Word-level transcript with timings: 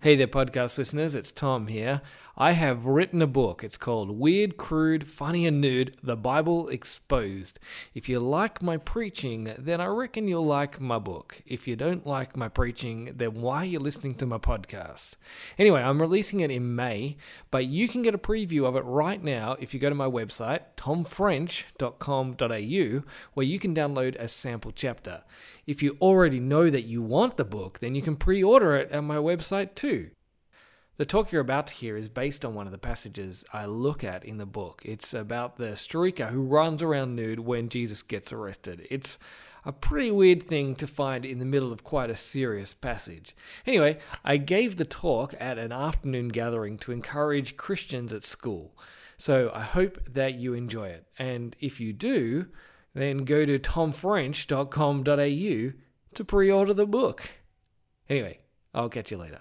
Hey 0.00 0.14
there, 0.14 0.28
podcast 0.28 0.78
listeners. 0.78 1.16
It's 1.16 1.32
Tom 1.32 1.66
here. 1.66 2.02
I 2.36 2.52
have 2.52 2.86
written 2.86 3.20
a 3.20 3.26
book. 3.26 3.64
It's 3.64 3.76
called 3.76 4.12
Weird, 4.12 4.56
Crude, 4.56 5.08
Funny, 5.08 5.44
and 5.44 5.60
Nude 5.60 5.96
The 6.04 6.14
Bible 6.14 6.68
Exposed. 6.68 7.58
If 7.94 8.08
you 8.08 8.20
like 8.20 8.62
my 8.62 8.76
preaching, 8.76 9.52
then 9.58 9.80
I 9.80 9.86
reckon 9.86 10.28
you'll 10.28 10.46
like 10.46 10.80
my 10.80 11.00
book. 11.00 11.42
If 11.46 11.66
you 11.66 11.74
don't 11.74 12.06
like 12.06 12.36
my 12.36 12.48
preaching, 12.48 13.12
then 13.16 13.40
why 13.40 13.62
are 13.62 13.64
you 13.64 13.80
listening 13.80 14.14
to 14.18 14.26
my 14.26 14.38
podcast? 14.38 15.16
Anyway, 15.58 15.82
I'm 15.82 16.00
releasing 16.00 16.38
it 16.38 16.52
in 16.52 16.76
May, 16.76 17.16
but 17.50 17.66
you 17.66 17.88
can 17.88 18.02
get 18.02 18.14
a 18.14 18.18
preview 18.18 18.66
of 18.66 18.76
it 18.76 18.84
right 18.84 19.20
now 19.20 19.56
if 19.58 19.74
you 19.74 19.80
go 19.80 19.88
to 19.88 19.96
my 19.96 20.06
website, 20.06 20.60
tomfrench.com.au, 20.76 23.02
where 23.34 23.46
you 23.46 23.58
can 23.58 23.74
download 23.74 24.14
a 24.14 24.28
sample 24.28 24.70
chapter. 24.70 25.24
If 25.68 25.82
you 25.82 25.98
already 26.00 26.40
know 26.40 26.70
that 26.70 26.86
you 26.86 27.02
want 27.02 27.36
the 27.36 27.44
book, 27.44 27.80
then 27.80 27.94
you 27.94 28.00
can 28.00 28.16
pre 28.16 28.42
order 28.42 28.74
it 28.74 28.90
at 28.90 29.04
my 29.04 29.16
website 29.16 29.74
too. 29.74 30.08
The 30.96 31.04
talk 31.04 31.30
you're 31.30 31.42
about 31.42 31.66
to 31.66 31.74
hear 31.74 31.94
is 31.94 32.08
based 32.08 32.42
on 32.42 32.54
one 32.54 32.64
of 32.64 32.72
the 32.72 32.78
passages 32.78 33.44
I 33.52 33.66
look 33.66 34.02
at 34.02 34.24
in 34.24 34.38
the 34.38 34.46
book. 34.46 34.80
It's 34.86 35.12
about 35.12 35.58
the 35.58 35.72
streaker 35.72 36.30
who 36.30 36.42
runs 36.42 36.82
around 36.82 37.16
nude 37.16 37.40
when 37.40 37.68
Jesus 37.68 38.00
gets 38.00 38.32
arrested. 38.32 38.86
It's 38.90 39.18
a 39.66 39.70
pretty 39.70 40.10
weird 40.10 40.42
thing 40.42 40.74
to 40.76 40.86
find 40.86 41.26
in 41.26 41.38
the 41.38 41.44
middle 41.44 41.70
of 41.70 41.84
quite 41.84 42.08
a 42.08 42.16
serious 42.16 42.72
passage. 42.72 43.36
Anyway, 43.66 43.98
I 44.24 44.38
gave 44.38 44.76
the 44.76 44.86
talk 44.86 45.34
at 45.38 45.58
an 45.58 45.70
afternoon 45.70 46.28
gathering 46.28 46.78
to 46.78 46.92
encourage 46.92 47.58
Christians 47.58 48.14
at 48.14 48.24
school. 48.24 48.74
So 49.18 49.50
I 49.54 49.64
hope 49.64 49.98
that 50.14 50.36
you 50.36 50.54
enjoy 50.54 50.88
it. 50.88 51.04
And 51.18 51.54
if 51.60 51.78
you 51.78 51.92
do, 51.92 52.46
then 53.00 53.24
go 53.24 53.44
to 53.44 53.58
tomfrench.com.au 53.58 55.72
to 56.14 56.24
pre 56.24 56.50
order 56.50 56.74
the 56.74 56.86
book. 56.86 57.30
Anyway, 58.08 58.38
I'll 58.74 58.88
catch 58.88 59.10
you 59.10 59.18
later. 59.18 59.40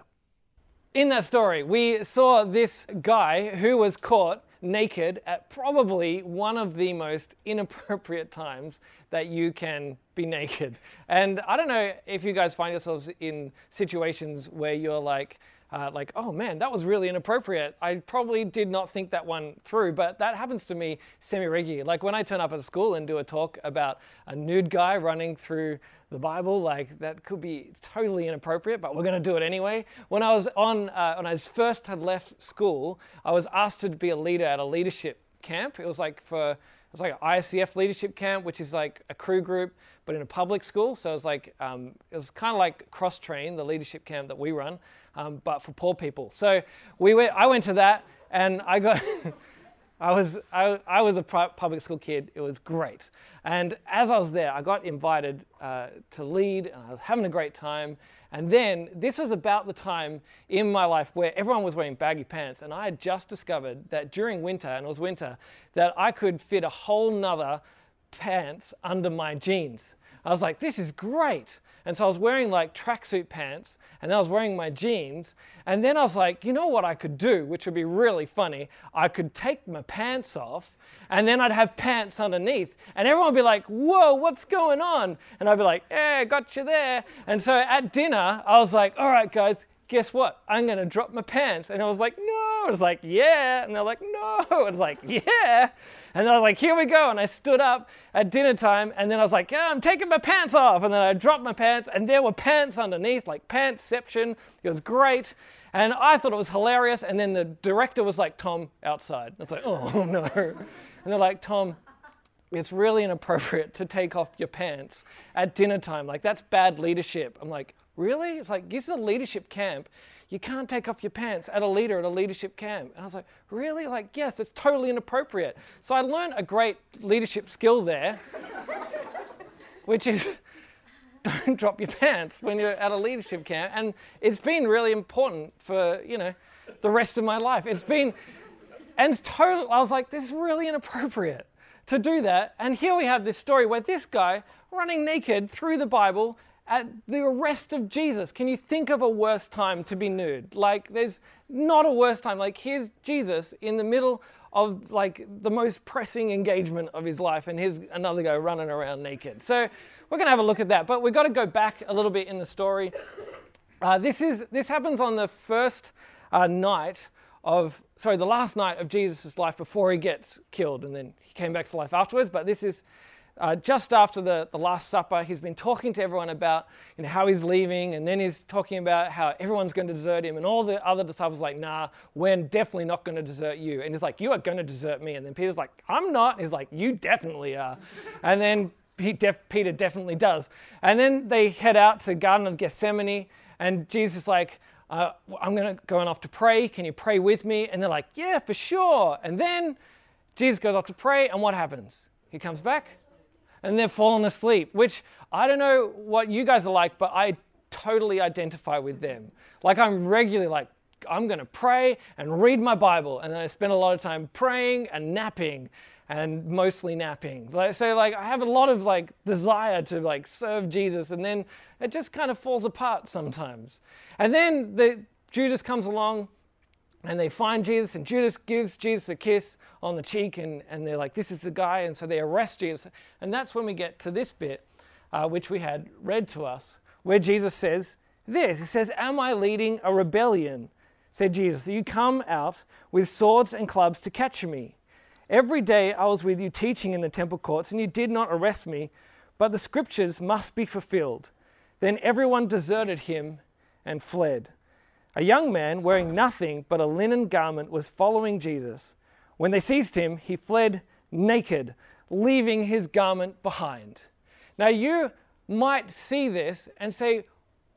In 0.93 1.09
that 1.09 1.25
story, 1.25 1.63
we 1.63 2.03
saw 2.03 2.43
this 2.43 2.85
guy 3.01 3.55
who 3.55 3.77
was 3.77 3.97
caught 3.97 4.43
naked 4.61 5.21
at 5.25 5.49
probably 5.49 6.23
one 6.23 6.57
of 6.57 6.75
the 6.75 6.93
most 6.93 7.35
inappropriate 7.45 8.31
times 8.31 8.79
that 9.09 9.27
you 9.27 9.53
can 9.53 9.97
be 10.15 10.25
naked. 10.25 10.77
And 11.07 11.39
I 11.41 11.55
don't 11.55 11.67
know 11.67 11.93
if 12.05 12.23
you 12.23 12.33
guys 12.33 12.53
find 12.53 12.71
yourselves 12.71 13.09
in 13.19 13.51
situations 13.71 14.49
where 14.49 14.73
you're 14.73 14.99
like, 14.99 15.39
uh, 15.71 15.91
like, 15.93 16.11
oh 16.15 16.31
man, 16.31 16.59
that 16.59 16.71
was 16.71 16.85
really 16.85 17.09
inappropriate. 17.09 17.75
I 17.81 17.95
probably 17.95 18.45
did 18.45 18.69
not 18.69 18.89
think 18.89 19.11
that 19.11 19.25
one 19.25 19.55
through, 19.65 19.93
but 19.93 20.17
that 20.19 20.35
happens 20.35 20.63
to 20.65 20.75
me 20.75 20.99
semi 21.19 21.45
regularly. 21.45 21.83
Like 21.83 22.03
when 22.03 22.15
I 22.15 22.23
turn 22.23 22.39
up 22.39 22.53
at 22.53 22.63
school 22.63 22.95
and 22.95 23.05
do 23.05 23.17
a 23.17 23.23
talk 23.23 23.57
about 23.63 23.99
a 24.27 24.35
nude 24.35 24.69
guy 24.69 24.95
running 24.97 25.35
through 25.35 25.79
the 26.09 26.17
Bible, 26.17 26.61
like 26.61 26.97
that 26.99 27.23
could 27.25 27.41
be 27.41 27.71
totally 27.81 28.27
inappropriate, 28.27 28.79
but 28.79 28.95
we're 28.95 29.03
going 29.03 29.21
to 29.21 29.29
do 29.29 29.35
it 29.35 29.43
anyway. 29.43 29.85
When 30.07 30.23
I 30.23 30.33
was 30.33 30.47
on, 30.55 30.89
uh, 30.89 31.15
when 31.15 31.25
I 31.25 31.35
first 31.35 31.87
had 31.87 32.01
left 32.01 32.41
school, 32.41 32.99
I 33.25 33.31
was 33.31 33.45
asked 33.53 33.81
to 33.81 33.89
be 33.89 34.09
a 34.09 34.15
leader 34.15 34.45
at 34.45 34.59
a 34.59 34.65
leadership 34.65 35.19
camp. 35.41 35.79
It 35.79 35.85
was 35.85 35.99
like 35.99 36.25
for, 36.25 36.51
it 36.51 36.57
was 36.93 37.01
like 37.01 37.17
an 37.21 37.27
ICF 37.27 37.75
leadership 37.75 38.15
camp, 38.15 38.45
which 38.45 38.61
is 38.61 38.71
like 38.71 39.01
a 39.09 39.13
crew 39.13 39.41
group, 39.41 39.73
but 40.07 40.15
in 40.15 40.21
a 40.23 40.25
public 40.25 40.63
school. 40.63 40.95
So 40.95 41.11
it 41.11 41.13
was 41.13 41.25
like, 41.25 41.53
um, 41.59 41.91
it 42.09 42.15
was 42.15 42.31
kind 42.31 42.55
of 42.55 42.57
like 42.57 42.89
cross 42.89 43.19
train, 43.19 43.55
the 43.55 43.65
leadership 43.65 44.05
camp 44.05 44.29
that 44.29 44.39
we 44.39 44.51
run, 44.51 44.79
um, 45.15 45.41
but 45.43 45.61
for 45.61 45.73
poor 45.73 45.93
people. 45.93 46.31
So 46.33 46.61
we 46.97 47.13
went, 47.13 47.33
I 47.33 47.45
went 47.45 47.65
to 47.65 47.73
that 47.73 48.05
and 48.31 48.61
I 48.65 48.79
got, 48.79 49.03
I 49.99 50.11
was, 50.11 50.37
I, 50.53 50.79
I 50.87 51.01
was 51.01 51.17
a 51.17 51.23
public 51.23 51.81
school 51.81 51.97
kid. 51.97 52.31
It 52.35 52.41
was 52.41 52.57
great. 52.59 53.09
And 53.43 53.75
as 53.85 54.09
I 54.09 54.17
was 54.17 54.31
there, 54.31 54.51
I 54.51 54.61
got 54.61 54.85
invited 54.85 55.43
uh, 55.59 55.87
to 56.11 56.23
lead, 56.23 56.67
and 56.67 56.83
I 56.87 56.91
was 56.91 56.99
having 57.01 57.25
a 57.25 57.29
great 57.29 57.55
time. 57.55 57.97
And 58.31 58.51
then 58.51 58.89
this 58.93 59.17
was 59.17 59.31
about 59.31 59.65
the 59.65 59.73
time 59.73 60.21
in 60.49 60.71
my 60.71 60.85
life 60.85 61.09
where 61.15 61.35
everyone 61.35 61.63
was 61.63 61.73
wearing 61.73 61.95
baggy 61.95 62.25
pants, 62.25 62.61
and 62.61 62.71
I 62.71 62.85
had 62.85 63.01
just 63.01 63.27
discovered 63.27 63.89
that 63.89 64.11
during 64.11 64.43
winter, 64.43 64.67
and 64.67 64.85
it 64.85 64.89
was 64.89 64.99
winter, 64.99 65.35
that 65.73 65.93
I 65.97 66.11
could 66.11 66.39
fit 66.39 66.63
a 66.63 66.69
whole 66.69 67.09
nother 67.09 67.61
pants 68.11 68.73
under 68.83 69.09
my 69.09 69.35
jeans. 69.35 69.95
I 70.27 70.29
was 70.29 70.41
like, 70.41 70.59
this 70.59 70.77
is 70.77 70.91
great. 70.91 71.61
And 71.85 71.95
so 71.95 72.03
I 72.03 72.07
was 72.07 72.17
wearing 72.17 72.49
like 72.49 72.75
tracksuit 72.75 73.29
pants 73.29 73.77
and 74.01 74.13
I 74.13 74.19
was 74.19 74.27
wearing 74.27 74.57
my 74.57 74.69
jeans. 74.69 75.35
And 75.65 75.85
then 75.85 75.95
I 75.95 76.01
was 76.01 76.17
like, 76.17 76.43
you 76.43 76.51
know 76.51 76.67
what 76.67 76.83
I 76.83 76.95
could 76.95 77.17
do, 77.17 77.45
which 77.45 77.63
would 77.63 77.73
be 77.73 77.85
really 77.85 78.25
funny? 78.25 78.67
I 78.93 79.07
could 79.07 79.33
take 79.33 79.65
my 79.69 79.83
pants 79.83 80.35
off 80.35 80.69
and 81.09 81.25
then 81.25 81.39
I'd 81.39 81.53
have 81.53 81.77
pants 81.77 82.19
underneath. 82.19 82.75
And 82.97 83.07
everyone 83.07 83.33
would 83.33 83.39
be 83.39 83.41
like, 83.41 83.65
whoa, 83.67 84.15
what's 84.15 84.43
going 84.43 84.81
on? 84.81 85.17
And 85.39 85.47
I'd 85.47 85.59
be 85.59 85.63
like, 85.63 85.83
yeah, 85.89 86.25
got 86.25 86.57
you 86.57 86.65
there. 86.65 87.05
And 87.25 87.41
so 87.41 87.53
at 87.57 87.93
dinner, 87.93 88.43
I 88.45 88.59
was 88.59 88.73
like, 88.73 88.95
all 88.97 89.09
right, 89.09 89.31
guys, 89.31 89.63
guess 89.87 90.13
what? 90.13 90.41
I'm 90.49 90.65
going 90.65 90.77
to 90.77 90.85
drop 90.85 91.13
my 91.13 91.21
pants. 91.21 91.69
And 91.69 91.81
I 91.81 91.85
was 91.85 91.99
like, 91.99 92.17
no. 92.17 92.63
I 92.67 92.69
was 92.69 92.81
like, 92.81 92.99
yeah. 93.01 93.63
And 93.63 93.73
they're 93.73 93.83
like, 93.83 94.01
no. 94.01 94.45
I 94.51 94.69
was 94.69 94.77
like, 94.77 94.99
yeah. 95.07 95.69
And 96.17 96.27
I 96.27 96.33
was 96.33 96.41
like, 96.41 96.57
here 96.57 96.75
we 96.75 96.85
go. 96.85 97.11
And 97.11 97.19
I 97.19 97.27
stood 97.27 97.61
up 97.61 97.87
at 98.11 98.31
dinner 98.31 98.55
time. 98.55 98.91
And 98.97 99.11
then 99.11 99.19
I 99.19 99.23
was 99.23 99.31
like, 99.31 99.51
yeah, 99.51 99.69
I'm 99.69 99.79
taking 99.79 100.09
my 100.09 100.17
pants 100.17 100.55
off. 100.55 100.81
And 100.81 100.91
then 100.91 100.99
I 100.99 101.13
dropped 101.13 101.43
my 101.43 101.53
pants. 101.53 101.87
And 101.93 102.09
there 102.09 102.23
were 102.23 102.31
pants 102.31 102.79
underneath, 102.79 103.27
like 103.27 103.47
pantsception. 103.47 104.35
It 104.63 104.69
was 104.69 104.79
great. 104.79 105.35
And 105.73 105.93
I 105.93 106.17
thought 106.17 106.33
it 106.33 106.37
was 106.37 106.49
hilarious. 106.49 107.03
And 107.03 107.19
then 107.19 107.33
the 107.33 107.43
director 107.43 108.03
was 108.03 108.17
like, 108.17 108.35
Tom, 108.35 108.71
outside. 108.81 109.33
I 109.39 109.43
was 109.43 109.51
like, 109.51 109.61
oh, 109.63 110.05
no. 110.09 110.23
And 110.23 110.65
they're 111.05 111.19
like, 111.19 111.39
Tom, 111.39 111.75
it's 112.51 112.71
really 112.71 113.03
inappropriate 113.03 113.75
to 113.75 113.85
take 113.85 114.15
off 114.15 114.29
your 114.39 114.47
pants 114.47 115.03
at 115.35 115.53
dinner 115.53 115.77
time. 115.77 116.07
Like, 116.07 116.23
that's 116.23 116.41
bad 116.41 116.79
leadership. 116.79 117.37
I'm 117.39 117.49
like, 117.49 117.75
really? 117.95 118.39
It's 118.39 118.49
like, 118.49 118.67
this 118.67 118.85
is 118.85 118.89
a 118.89 118.95
leadership 118.95 119.49
camp 119.49 119.87
you 120.29 120.39
can't 120.39 120.69
take 120.69 120.87
off 120.87 121.01
your 121.01 121.09
pants 121.09 121.49
at 121.53 121.61
a 121.61 121.67
leader 121.67 121.99
at 121.99 122.05
a 122.05 122.09
leadership 122.09 122.57
camp. 122.57 122.91
And 122.95 123.01
I 123.01 123.05
was 123.05 123.13
like, 123.13 123.27
really? 123.49 123.87
Like, 123.87 124.09
yes, 124.15 124.39
it's 124.39 124.51
totally 124.55 124.89
inappropriate. 124.89 125.57
So 125.81 125.95
I 125.95 126.01
learned 126.01 126.33
a 126.35 126.43
great 126.43 126.77
leadership 126.99 127.49
skill 127.49 127.83
there, 127.83 128.19
which 129.85 130.05
is 130.05 130.23
don't 131.23 131.57
drop 131.57 131.79
your 131.79 131.87
pants 131.87 132.35
when 132.41 132.59
you're 132.59 132.71
at 132.71 132.91
a 132.91 132.97
leadership 132.97 133.45
camp. 133.45 133.71
And 133.73 133.93
it's 134.19 134.39
been 134.39 134.67
really 134.67 134.91
important 134.91 135.53
for, 135.59 136.01
you 136.05 136.17
know, 136.17 136.33
the 136.81 136.89
rest 136.89 137.17
of 137.17 137.23
my 137.23 137.37
life. 137.37 137.65
It's 137.65 137.83
been, 137.83 138.13
and 138.97 139.21
totally, 139.23 139.67
I 139.71 139.79
was 139.79 139.91
like, 139.91 140.09
this 140.09 140.25
is 140.25 140.31
really 140.31 140.67
inappropriate 140.67 141.45
to 141.87 141.97
do 141.97 142.21
that. 142.23 142.53
And 142.59 142.75
here 142.75 142.95
we 142.95 143.05
have 143.05 143.23
this 143.23 143.37
story 143.37 143.65
where 143.65 143.79
this 143.79 144.05
guy 144.05 144.43
running 144.71 145.05
naked 145.05 145.49
through 145.49 145.77
the 145.77 145.85
Bible 145.85 146.37
at 146.67 146.87
the 147.07 147.19
arrest 147.19 147.73
of 147.73 147.89
Jesus. 147.89 148.31
Can 148.31 148.47
you 148.47 148.57
think 148.57 148.89
of 148.89 149.01
a 149.01 149.09
worse 149.09 149.47
time 149.47 149.83
to 149.85 149.95
be 149.95 150.09
nude? 150.09 150.53
Like, 150.53 150.91
there's 150.91 151.19
not 151.49 151.85
a 151.85 151.91
worse 151.91 152.19
time. 152.19 152.37
Like, 152.37 152.57
here's 152.57 152.89
Jesus 153.03 153.53
in 153.61 153.77
the 153.77 153.83
middle 153.83 154.21
of 154.53 154.91
like 154.91 155.27
the 155.41 155.49
most 155.49 155.83
pressing 155.85 156.31
engagement 156.31 156.89
of 156.93 157.05
his 157.05 157.19
life, 157.19 157.47
and 157.47 157.59
here's 157.59 157.79
another 157.91 158.23
guy 158.23 158.35
running 158.35 158.69
around 158.69 159.03
naked. 159.03 159.43
So, 159.43 159.67
we're 160.09 160.17
going 160.17 160.27
to 160.27 160.31
have 160.31 160.39
a 160.39 160.43
look 160.43 160.59
at 160.59 160.69
that, 160.69 160.87
but 160.87 161.01
we've 161.01 161.13
got 161.13 161.23
to 161.23 161.29
go 161.29 161.45
back 161.45 161.83
a 161.87 161.93
little 161.93 162.11
bit 162.11 162.27
in 162.27 162.39
the 162.39 162.45
story. 162.45 162.91
Uh, 163.81 163.97
this 163.97 164.21
is 164.21 164.45
this 164.51 164.67
happens 164.67 164.99
on 164.99 165.15
the 165.15 165.27
first 165.27 165.91
uh, 166.31 166.47
night 166.47 167.09
of 167.43 167.81
sorry, 167.97 168.17
the 168.17 168.25
last 168.25 168.55
night 168.55 168.79
of 168.79 168.87
Jesus' 168.87 169.37
life 169.37 169.57
before 169.57 169.91
he 169.91 169.97
gets 169.97 170.39
killed, 170.51 170.83
and 170.83 170.95
then 170.95 171.13
he 171.19 171.33
came 171.33 171.53
back 171.53 171.69
to 171.69 171.77
life 171.77 171.93
afterwards. 171.93 172.29
But 172.29 172.45
this 172.45 172.63
is 172.63 172.81
uh, 173.39 173.55
just 173.55 173.93
after 173.93 174.21
the, 174.21 174.47
the 174.51 174.57
Last 174.57 174.89
Supper, 174.89 175.23
he's 175.23 175.39
been 175.39 175.55
talking 175.55 175.93
to 175.93 176.01
everyone 176.01 176.29
about 176.29 176.67
you 176.97 177.03
know, 177.03 177.09
how 177.09 177.27
he's 177.27 177.43
leaving, 177.43 177.95
and 177.95 178.07
then 178.07 178.19
he's 178.19 178.41
talking 178.47 178.77
about 178.77 179.11
how 179.11 179.33
everyone's 179.39 179.73
going 179.73 179.87
to 179.87 179.93
desert 179.93 180.25
him, 180.25 180.37
and 180.37 180.45
all 180.45 180.63
the 180.63 180.85
other 180.85 181.03
disciples 181.03 181.39
are 181.39 181.43
like, 181.43 181.57
nah, 181.57 181.89
we're 182.15 182.37
definitely 182.37 182.85
not 182.85 183.03
going 183.03 183.15
to 183.15 183.21
desert 183.21 183.57
you. 183.57 183.81
And 183.81 183.93
he's 183.93 184.01
like, 184.01 184.19
you 184.19 184.31
are 184.31 184.37
going 184.37 184.57
to 184.57 184.63
desert 184.63 185.01
me. 185.01 185.15
And 185.15 185.25
then 185.25 185.33
Peter's 185.33 185.57
like, 185.57 185.71
I'm 185.87 186.11
not. 186.11 186.35
And 186.35 186.41
he's 186.41 186.51
like, 186.51 186.67
you 186.71 186.93
definitely 186.93 187.55
are. 187.55 187.77
and 188.23 188.41
then 188.41 188.71
def- 188.97 189.49
Peter 189.49 189.71
definitely 189.71 190.15
does. 190.15 190.49
And 190.81 190.99
then 190.99 191.27
they 191.27 191.49
head 191.49 191.77
out 191.77 191.99
to 192.01 192.07
the 192.07 192.15
Garden 192.15 192.47
of 192.47 192.57
Gethsemane, 192.57 193.27
and 193.59 193.87
Jesus 193.89 194.23
is 194.23 194.27
like, 194.27 194.59
uh, 194.89 195.11
I'm 195.41 195.53
going 195.53 195.75
to 195.75 195.81
going 195.85 196.07
off 196.07 196.21
to 196.21 196.29
pray. 196.29 196.69
Can 196.69 196.85
you 196.85 196.93
pray 196.93 197.19
with 197.19 197.43
me? 197.43 197.67
And 197.67 197.81
they're 197.81 197.89
like, 197.89 198.05
yeah, 198.15 198.39
for 198.39 198.53
sure. 198.53 199.17
And 199.21 199.37
then 199.37 199.75
Jesus 200.37 200.59
goes 200.59 200.75
off 200.75 200.85
to 200.85 200.93
pray, 200.93 201.27
and 201.27 201.41
what 201.41 201.53
happens? 201.53 202.03
He 202.29 202.39
comes 202.39 202.61
back 202.61 202.97
and 203.63 203.77
they've 203.77 203.91
fallen 203.91 204.25
asleep, 204.25 204.69
which 204.73 205.03
I 205.31 205.47
don't 205.47 205.59
know 205.59 205.91
what 205.95 206.29
you 206.29 206.45
guys 206.45 206.65
are 206.65 206.73
like, 206.73 206.97
but 206.97 207.11
I 207.13 207.37
totally 207.69 208.21
identify 208.21 208.77
with 208.77 209.01
them. 209.01 209.31
Like 209.63 209.77
I'm 209.77 210.07
regularly 210.07 210.47
like, 210.47 210.69
I'm 211.09 211.27
going 211.27 211.39
to 211.39 211.45
pray 211.45 211.97
and 212.17 212.41
read 212.41 212.59
my 212.59 212.75
Bible, 212.75 213.19
and 213.19 213.31
then 213.33 213.39
I 213.39 213.47
spend 213.47 213.71
a 213.71 213.75
lot 213.75 213.93
of 213.93 214.01
time 214.01 214.29
praying 214.33 214.87
and 214.91 215.13
napping, 215.13 215.69
and 216.09 216.45
mostly 216.47 216.95
napping. 216.95 217.49
Like, 217.51 217.75
so 217.75 217.93
like 217.93 218.13
I 218.13 218.23
have 218.23 218.41
a 218.41 218.45
lot 218.45 218.69
of 218.69 218.83
like 218.83 219.11
desire 219.25 219.81
to 219.83 219.99
like 219.99 220.25
serve 220.25 220.69
Jesus, 220.69 221.11
and 221.11 221.23
then 221.23 221.45
it 221.79 221.91
just 221.91 222.11
kind 222.11 222.31
of 222.31 222.39
falls 222.39 222.65
apart 222.65 223.09
sometimes. 223.09 223.79
And 224.17 224.33
then 224.33 224.75
the 224.75 225.03
Judas 225.31 225.61
comes 225.61 225.85
along, 225.85 226.29
and 227.03 227.19
they 227.19 227.29
find 227.29 227.63
Jesus, 227.63 227.95
and 227.95 228.05
Judas 228.05 228.37
gives 228.37 228.77
Jesus 228.77 229.07
a 229.09 229.15
kiss, 229.15 229.55
on 229.81 229.95
the 229.95 230.01
cheek 230.01 230.37
and, 230.37 230.63
and 230.69 230.85
they're 230.85 230.97
like, 230.97 231.13
this 231.13 231.31
is 231.31 231.39
the 231.39 231.51
guy. 231.51 231.81
And 231.81 231.95
so 231.95 232.07
they 232.07 232.19
arrest 232.19 232.59
Jesus. 232.59 232.91
And 233.21 233.33
that's 233.33 233.53
when 233.53 233.65
we 233.65 233.73
get 233.73 233.99
to 233.99 234.11
this 234.11 234.31
bit, 234.31 234.65
uh, 235.13 235.27
which 235.27 235.49
we 235.49 235.59
had 235.59 235.89
read 236.01 236.27
to 236.29 236.45
us, 236.45 236.77
where 237.03 237.19
Jesus 237.19 237.53
says, 237.53 237.97
this. 238.27 238.59
He 238.59 238.65
says, 238.65 238.91
Am 238.97 239.19
I 239.19 239.33
leading 239.33 239.79
a 239.83 239.93
rebellion? 239.93 240.69
Said 241.11 241.33
Jesus, 241.33 241.67
You 241.67 241.83
come 241.83 242.23
out 242.27 242.63
with 242.91 243.07
swords 243.07 243.53
and 243.53 243.67
clubs 243.67 244.01
to 244.01 244.09
catch 244.09 244.43
me. 244.43 244.75
Every 245.29 245.61
day 245.61 245.93
I 245.93 246.05
was 246.05 246.23
with 246.23 246.39
you 246.39 246.49
teaching 246.49 246.93
in 246.93 247.01
the 247.01 247.09
temple 247.09 247.37
courts, 247.37 247.71
and 247.71 247.79
you 247.79 247.87
did 247.87 248.09
not 248.09 248.29
arrest 248.29 248.67
me, 248.67 248.91
but 249.37 249.51
the 249.51 249.57
scriptures 249.57 250.21
must 250.21 250.55
be 250.55 250.65
fulfilled. 250.65 251.31
Then 251.79 251.99
everyone 252.01 252.47
deserted 252.47 252.99
him 252.99 253.39
and 253.85 254.01
fled. 254.01 254.49
A 255.17 255.23
young 255.23 255.51
man 255.51 255.81
wearing 255.81 256.13
nothing 256.13 256.63
but 256.69 256.79
a 256.79 256.85
linen 256.85 257.27
garment 257.27 257.71
was 257.71 257.89
following 257.89 258.39
Jesus. 258.39 258.93
When 259.37 259.49
they 259.49 259.59
seized 259.59 259.95
him, 259.95 260.17
he 260.17 260.35
fled 260.35 260.83
naked, 261.11 261.73
leaving 262.11 262.65
his 262.65 262.85
garment 262.85 263.41
behind. 263.41 264.01
Now, 264.59 264.67
you 264.67 265.11
might 265.47 265.89
see 265.89 266.29
this 266.29 266.69
and 266.77 266.93
say, 266.93 267.25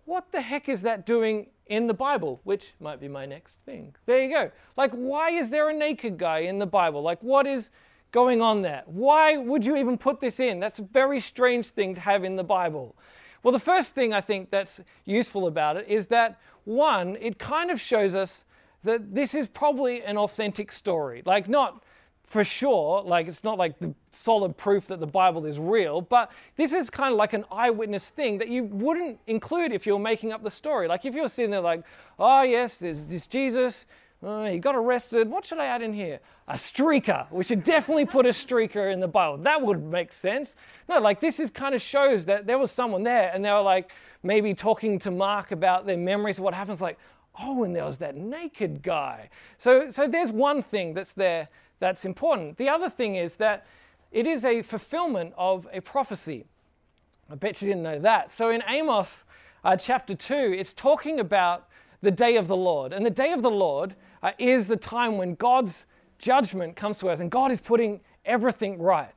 What 0.04 0.32
the 0.32 0.42
heck 0.42 0.68
is 0.68 0.82
that 0.82 1.06
doing 1.06 1.46
in 1.64 1.86
the 1.86 1.94
Bible? 1.94 2.42
Which 2.44 2.74
might 2.78 3.00
be 3.00 3.08
my 3.08 3.24
next 3.24 3.54
thing. 3.64 3.94
There 4.04 4.22
you 4.22 4.30
go. 4.30 4.50
Like, 4.76 4.92
why 4.92 5.30
is 5.30 5.48
there 5.48 5.70
a 5.70 5.74
naked 5.74 6.18
guy 6.18 6.40
in 6.40 6.58
the 6.58 6.66
Bible? 6.66 7.00
Like, 7.00 7.22
what 7.22 7.46
is 7.46 7.70
going 8.12 8.42
on 8.42 8.60
there? 8.60 8.82
Why 8.84 9.38
would 9.38 9.64
you 9.64 9.76
even 9.76 9.96
put 9.96 10.20
this 10.20 10.40
in? 10.40 10.60
That's 10.60 10.78
a 10.78 10.82
very 10.82 11.22
strange 11.22 11.68
thing 11.68 11.94
to 11.94 12.02
have 12.02 12.22
in 12.22 12.36
the 12.36 12.44
Bible. 12.44 12.96
Well, 13.42 13.52
the 13.52 13.58
first 13.58 13.94
thing 13.94 14.12
I 14.12 14.20
think 14.20 14.50
that's 14.50 14.80
useful 15.04 15.46
about 15.46 15.76
it 15.76 15.88
is 15.88 16.06
that, 16.08 16.38
one, 16.64 17.16
it 17.20 17.38
kind 17.38 17.70
of 17.70 17.80
shows 17.80 18.14
us 18.14 18.44
that 18.84 19.14
this 19.14 19.34
is 19.34 19.48
probably 19.48 20.02
an 20.02 20.16
authentic 20.18 20.72
story. 20.72 21.22
Like, 21.24 21.48
not 21.48 21.82
for 22.24 22.44
sure, 22.44 23.02
like, 23.02 23.26
it's 23.26 23.42
not 23.42 23.58
like 23.58 23.78
the 23.80 23.92
solid 24.12 24.56
proof 24.56 24.86
that 24.86 25.00
the 25.00 25.06
Bible 25.06 25.46
is 25.46 25.58
real, 25.58 26.00
but 26.00 26.30
this 26.56 26.72
is 26.72 26.88
kind 26.88 27.12
of 27.12 27.18
like 27.18 27.32
an 27.32 27.44
eyewitness 27.50 28.08
thing 28.08 28.38
that 28.38 28.48
you 28.48 28.64
wouldn't 28.64 29.18
include 29.26 29.72
if 29.72 29.84
you're 29.84 29.98
making 29.98 30.32
up 30.32 30.42
the 30.42 30.50
story. 30.50 30.86
Like, 30.86 31.04
if 31.04 31.14
you're 31.14 31.28
sitting 31.28 31.50
there, 31.50 31.60
like, 31.60 31.82
oh, 32.18 32.42
yes, 32.42 32.76
there's 32.76 33.02
this 33.02 33.26
Jesus, 33.26 33.84
oh, 34.22 34.44
he 34.46 34.58
got 34.58 34.74
arrested. 34.74 35.28
What 35.28 35.46
should 35.46 35.58
I 35.58 35.66
add 35.66 35.82
in 35.82 35.92
here? 35.92 36.20
A 36.48 36.54
streaker. 36.54 37.30
We 37.30 37.44
should 37.44 37.64
definitely 37.64 38.06
put 38.06 38.26
a 38.26 38.30
streaker 38.30 38.92
in 38.92 39.00
the 39.00 39.08
Bible. 39.08 39.38
That 39.38 39.62
would 39.62 39.82
make 39.82 40.12
sense. 40.12 40.54
No, 40.88 40.98
like 40.98 41.20
this 41.20 41.40
is 41.40 41.50
kind 41.50 41.74
of 41.74 41.82
shows 41.82 42.24
that 42.26 42.46
there 42.46 42.58
was 42.58 42.70
someone 42.70 43.02
there 43.02 43.30
and 43.32 43.44
they 43.44 43.50
were 43.50 43.62
like 43.62 43.90
maybe 44.22 44.54
talking 44.54 44.98
to 45.00 45.10
Mark 45.10 45.52
about 45.52 45.86
their 45.86 45.96
memories 45.96 46.38
of 46.38 46.44
what 46.44 46.54
happens. 46.54 46.80
Like, 46.80 46.98
oh, 47.40 47.64
and 47.64 47.74
there 47.74 47.84
was 47.84 47.98
that 47.98 48.16
naked 48.16 48.82
guy. 48.82 49.30
So, 49.58 49.90
so 49.90 50.06
there's 50.06 50.30
one 50.30 50.62
thing 50.62 50.94
that's 50.94 51.12
there 51.12 51.48
that's 51.78 52.04
important. 52.04 52.58
The 52.58 52.68
other 52.68 52.90
thing 52.90 53.16
is 53.16 53.36
that 53.36 53.66
it 54.12 54.26
is 54.26 54.44
a 54.44 54.62
fulfillment 54.62 55.32
of 55.36 55.66
a 55.72 55.80
prophecy. 55.80 56.44
I 57.30 57.36
bet 57.36 57.62
you 57.62 57.68
didn't 57.68 57.82
know 57.82 58.00
that. 58.00 58.32
So 58.32 58.50
in 58.50 58.62
Amos 58.68 59.24
uh, 59.64 59.76
chapter 59.76 60.14
2, 60.14 60.34
it's 60.34 60.72
talking 60.72 61.20
about 61.20 61.68
the 62.02 62.10
day 62.10 62.36
of 62.36 62.48
the 62.48 62.56
Lord. 62.56 62.92
And 62.92 63.04
the 63.04 63.10
day 63.10 63.32
of 63.32 63.42
the 63.42 63.50
Lord 63.50 63.94
uh, 64.22 64.32
is 64.38 64.66
the 64.66 64.76
time 64.76 65.16
when 65.16 65.34
God's 65.34 65.84
judgment 66.18 66.76
comes 66.76 66.98
to 66.98 67.08
earth 67.08 67.20
and 67.20 67.30
God 67.30 67.50
is 67.50 67.60
putting 67.60 68.00
everything 68.24 68.78
right. 68.78 69.16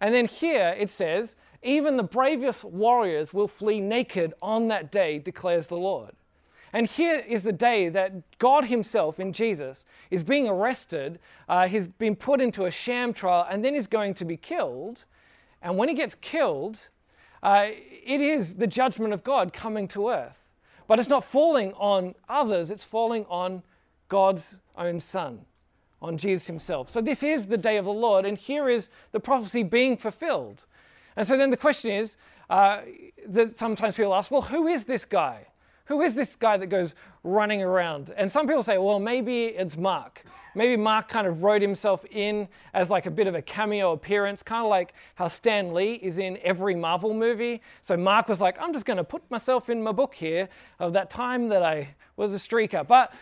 And 0.00 0.14
then 0.14 0.26
here 0.26 0.74
it 0.78 0.90
says, 0.90 1.34
even 1.62 1.96
the 1.96 2.04
bravest 2.04 2.64
warriors 2.64 3.34
will 3.34 3.48
flee 3.48 3.80
naked 3.80 4.32
on 4.40 4.68
that 4.68 4.92
day, 4.92 5.18
declares 5.18 5.66
the 5.66 5.76
Lord. 5.76 6.12
And 6.72 6.86
here 6.86 7.18
is 7.18 7.42
the 7.42 7.52
day 7.52 7.88
that 7.88 8.38
God 8.38 8.66
Himself 8.66 9.18
in 9.18 9.32
Jesus 9.32 9.84
is 10.10 10.22
being 10.22 10.46
arrested. 10.46 11.18
Uh, 11.48 11.66
he's 11.66 11.88
been 11.88 12.14
put 12.14 12.40
into 12.40 12.66
a 12.66 12.70
sham 12.70 13.12
trial 13.12 13.46
and 13.50 13.64
then 13.64 13.74
he's 13.74 13.86
going 13.86 14.14
to 14.14 14.24
be 14.24 14.36
killed. 14.36 15.04
And 15.62 15.76
when 15.76 15.88
he 15.88 15.94
gets 15.94 16.14
killed, 16.20 16.78
uh, 17.42 17.66
it 17.68 18.20
is 18.20 18.54
the 18.54 18.66
judgment 18.66 19.12
of 19.12 19.24
God 19.24 19.52
coming 19.52 19.88
to 19.88 20.10
earth. 20.10 20.36
But 20.86 20.98
it's 20.98 21.08
not 21.08 21.24
falling 21.24 21.72
on 21.74 22.14
others, 22.28 22.70
it's 22.70 22.84
falling 22.84 23.26
on 23.28 23.62
God's 24.08 24.56
own 24.76 25.00
Son, 25.00 25.46
on 26.00 26.16
Jesus 26.16 26.46
Himself. 26.46 26.90
So 26.90 27.00
this 27.00 27.22
is 27.22 27.46
the 27.46 27.56
day 27.56 27.76
of 27.76 27.84
the 27.84 27.92
Lord, 27.92 28.24
and 28.24 28.38
here 28.38 28.68
is 28.68 28.88
the 29.12 29.20
prophecy 29.20 29.62
being 29.62 29.96
fulfilled. 29.96 30.64
And 31.16 31.26
so 31.26 31.36
then 31.36 31.50
the 31.50 31.56
question 31.56 31.90
is 31.90 32.16
uh, 32.48 32.82
that 33.26 33.58
sometimes 33.58 33.96
people 33.96 34.14
ask, 34.14 34.30
well, 34.30 34.42
who 34.42 34.68
is 34.68 34.84
this 34.84 35.04
guy? 35.04 35.48
Who 35.86 36.02
is 36.02 36.14
this 36.14 36.36
guy 36.36 36.56
that 36.58 36.66
goes 36.66 36.94
running 37.24 37.62
around? 37.62 38.12
And 38.16 38.30
some 38.30 38.46
people 38.46 38.62
say, 38.62 38.78
well, 38.78 39.00
maybe 39.00 39.46
it's 39.46 39.76
Mark. 39.76 40.22
Maybe 40.54 40.76
Mark 40.76 41.08
kind 41.08 41.26
of 41.26 41.42
wrote 41.42 41.62
himself 41.62 42.04
in 42.10 42.48
as 42.74 42.90
like 42.90 43.06
a 43.06 43.10
bit 43.10 43.26
of 43.26 43.34
a 43.34 43.42
cameo 43.42 43.92
appearance, 43.92 44.42
kind 44.42 44.64
of 44.64 44.70
like 44.70 44.92
how 45.14 45.28
Stan 45.28 45.72
Lee 45.72 45.94
is 45.94 46.18
in 46.18 46.38
every 46.42 46.74
Marvel 46.74 47.14
movie. 47.14 47.62
So 47.82 47.96
Mark 47.96 48.28
was 48.28 48.40
like, 48.40 48.60
I'm 48.60 48.72
just 48.72 48.84
going 48.84 48.96
to 48.96 49.04
put 49.04 49.28
myself 49.30 49.68
in 49.70 49.82
my 49.82 49.92
book 49.92 50.14
here 50.14 50.48
of 50.78 50.92
that 50.94 51.10
time 51.10 51.48
that 51.48 51.62
I 51.62 51.94
was 52.16 52.34
a 52.34 52.38
streaker. 52.38 52.86
But 52.86 53.12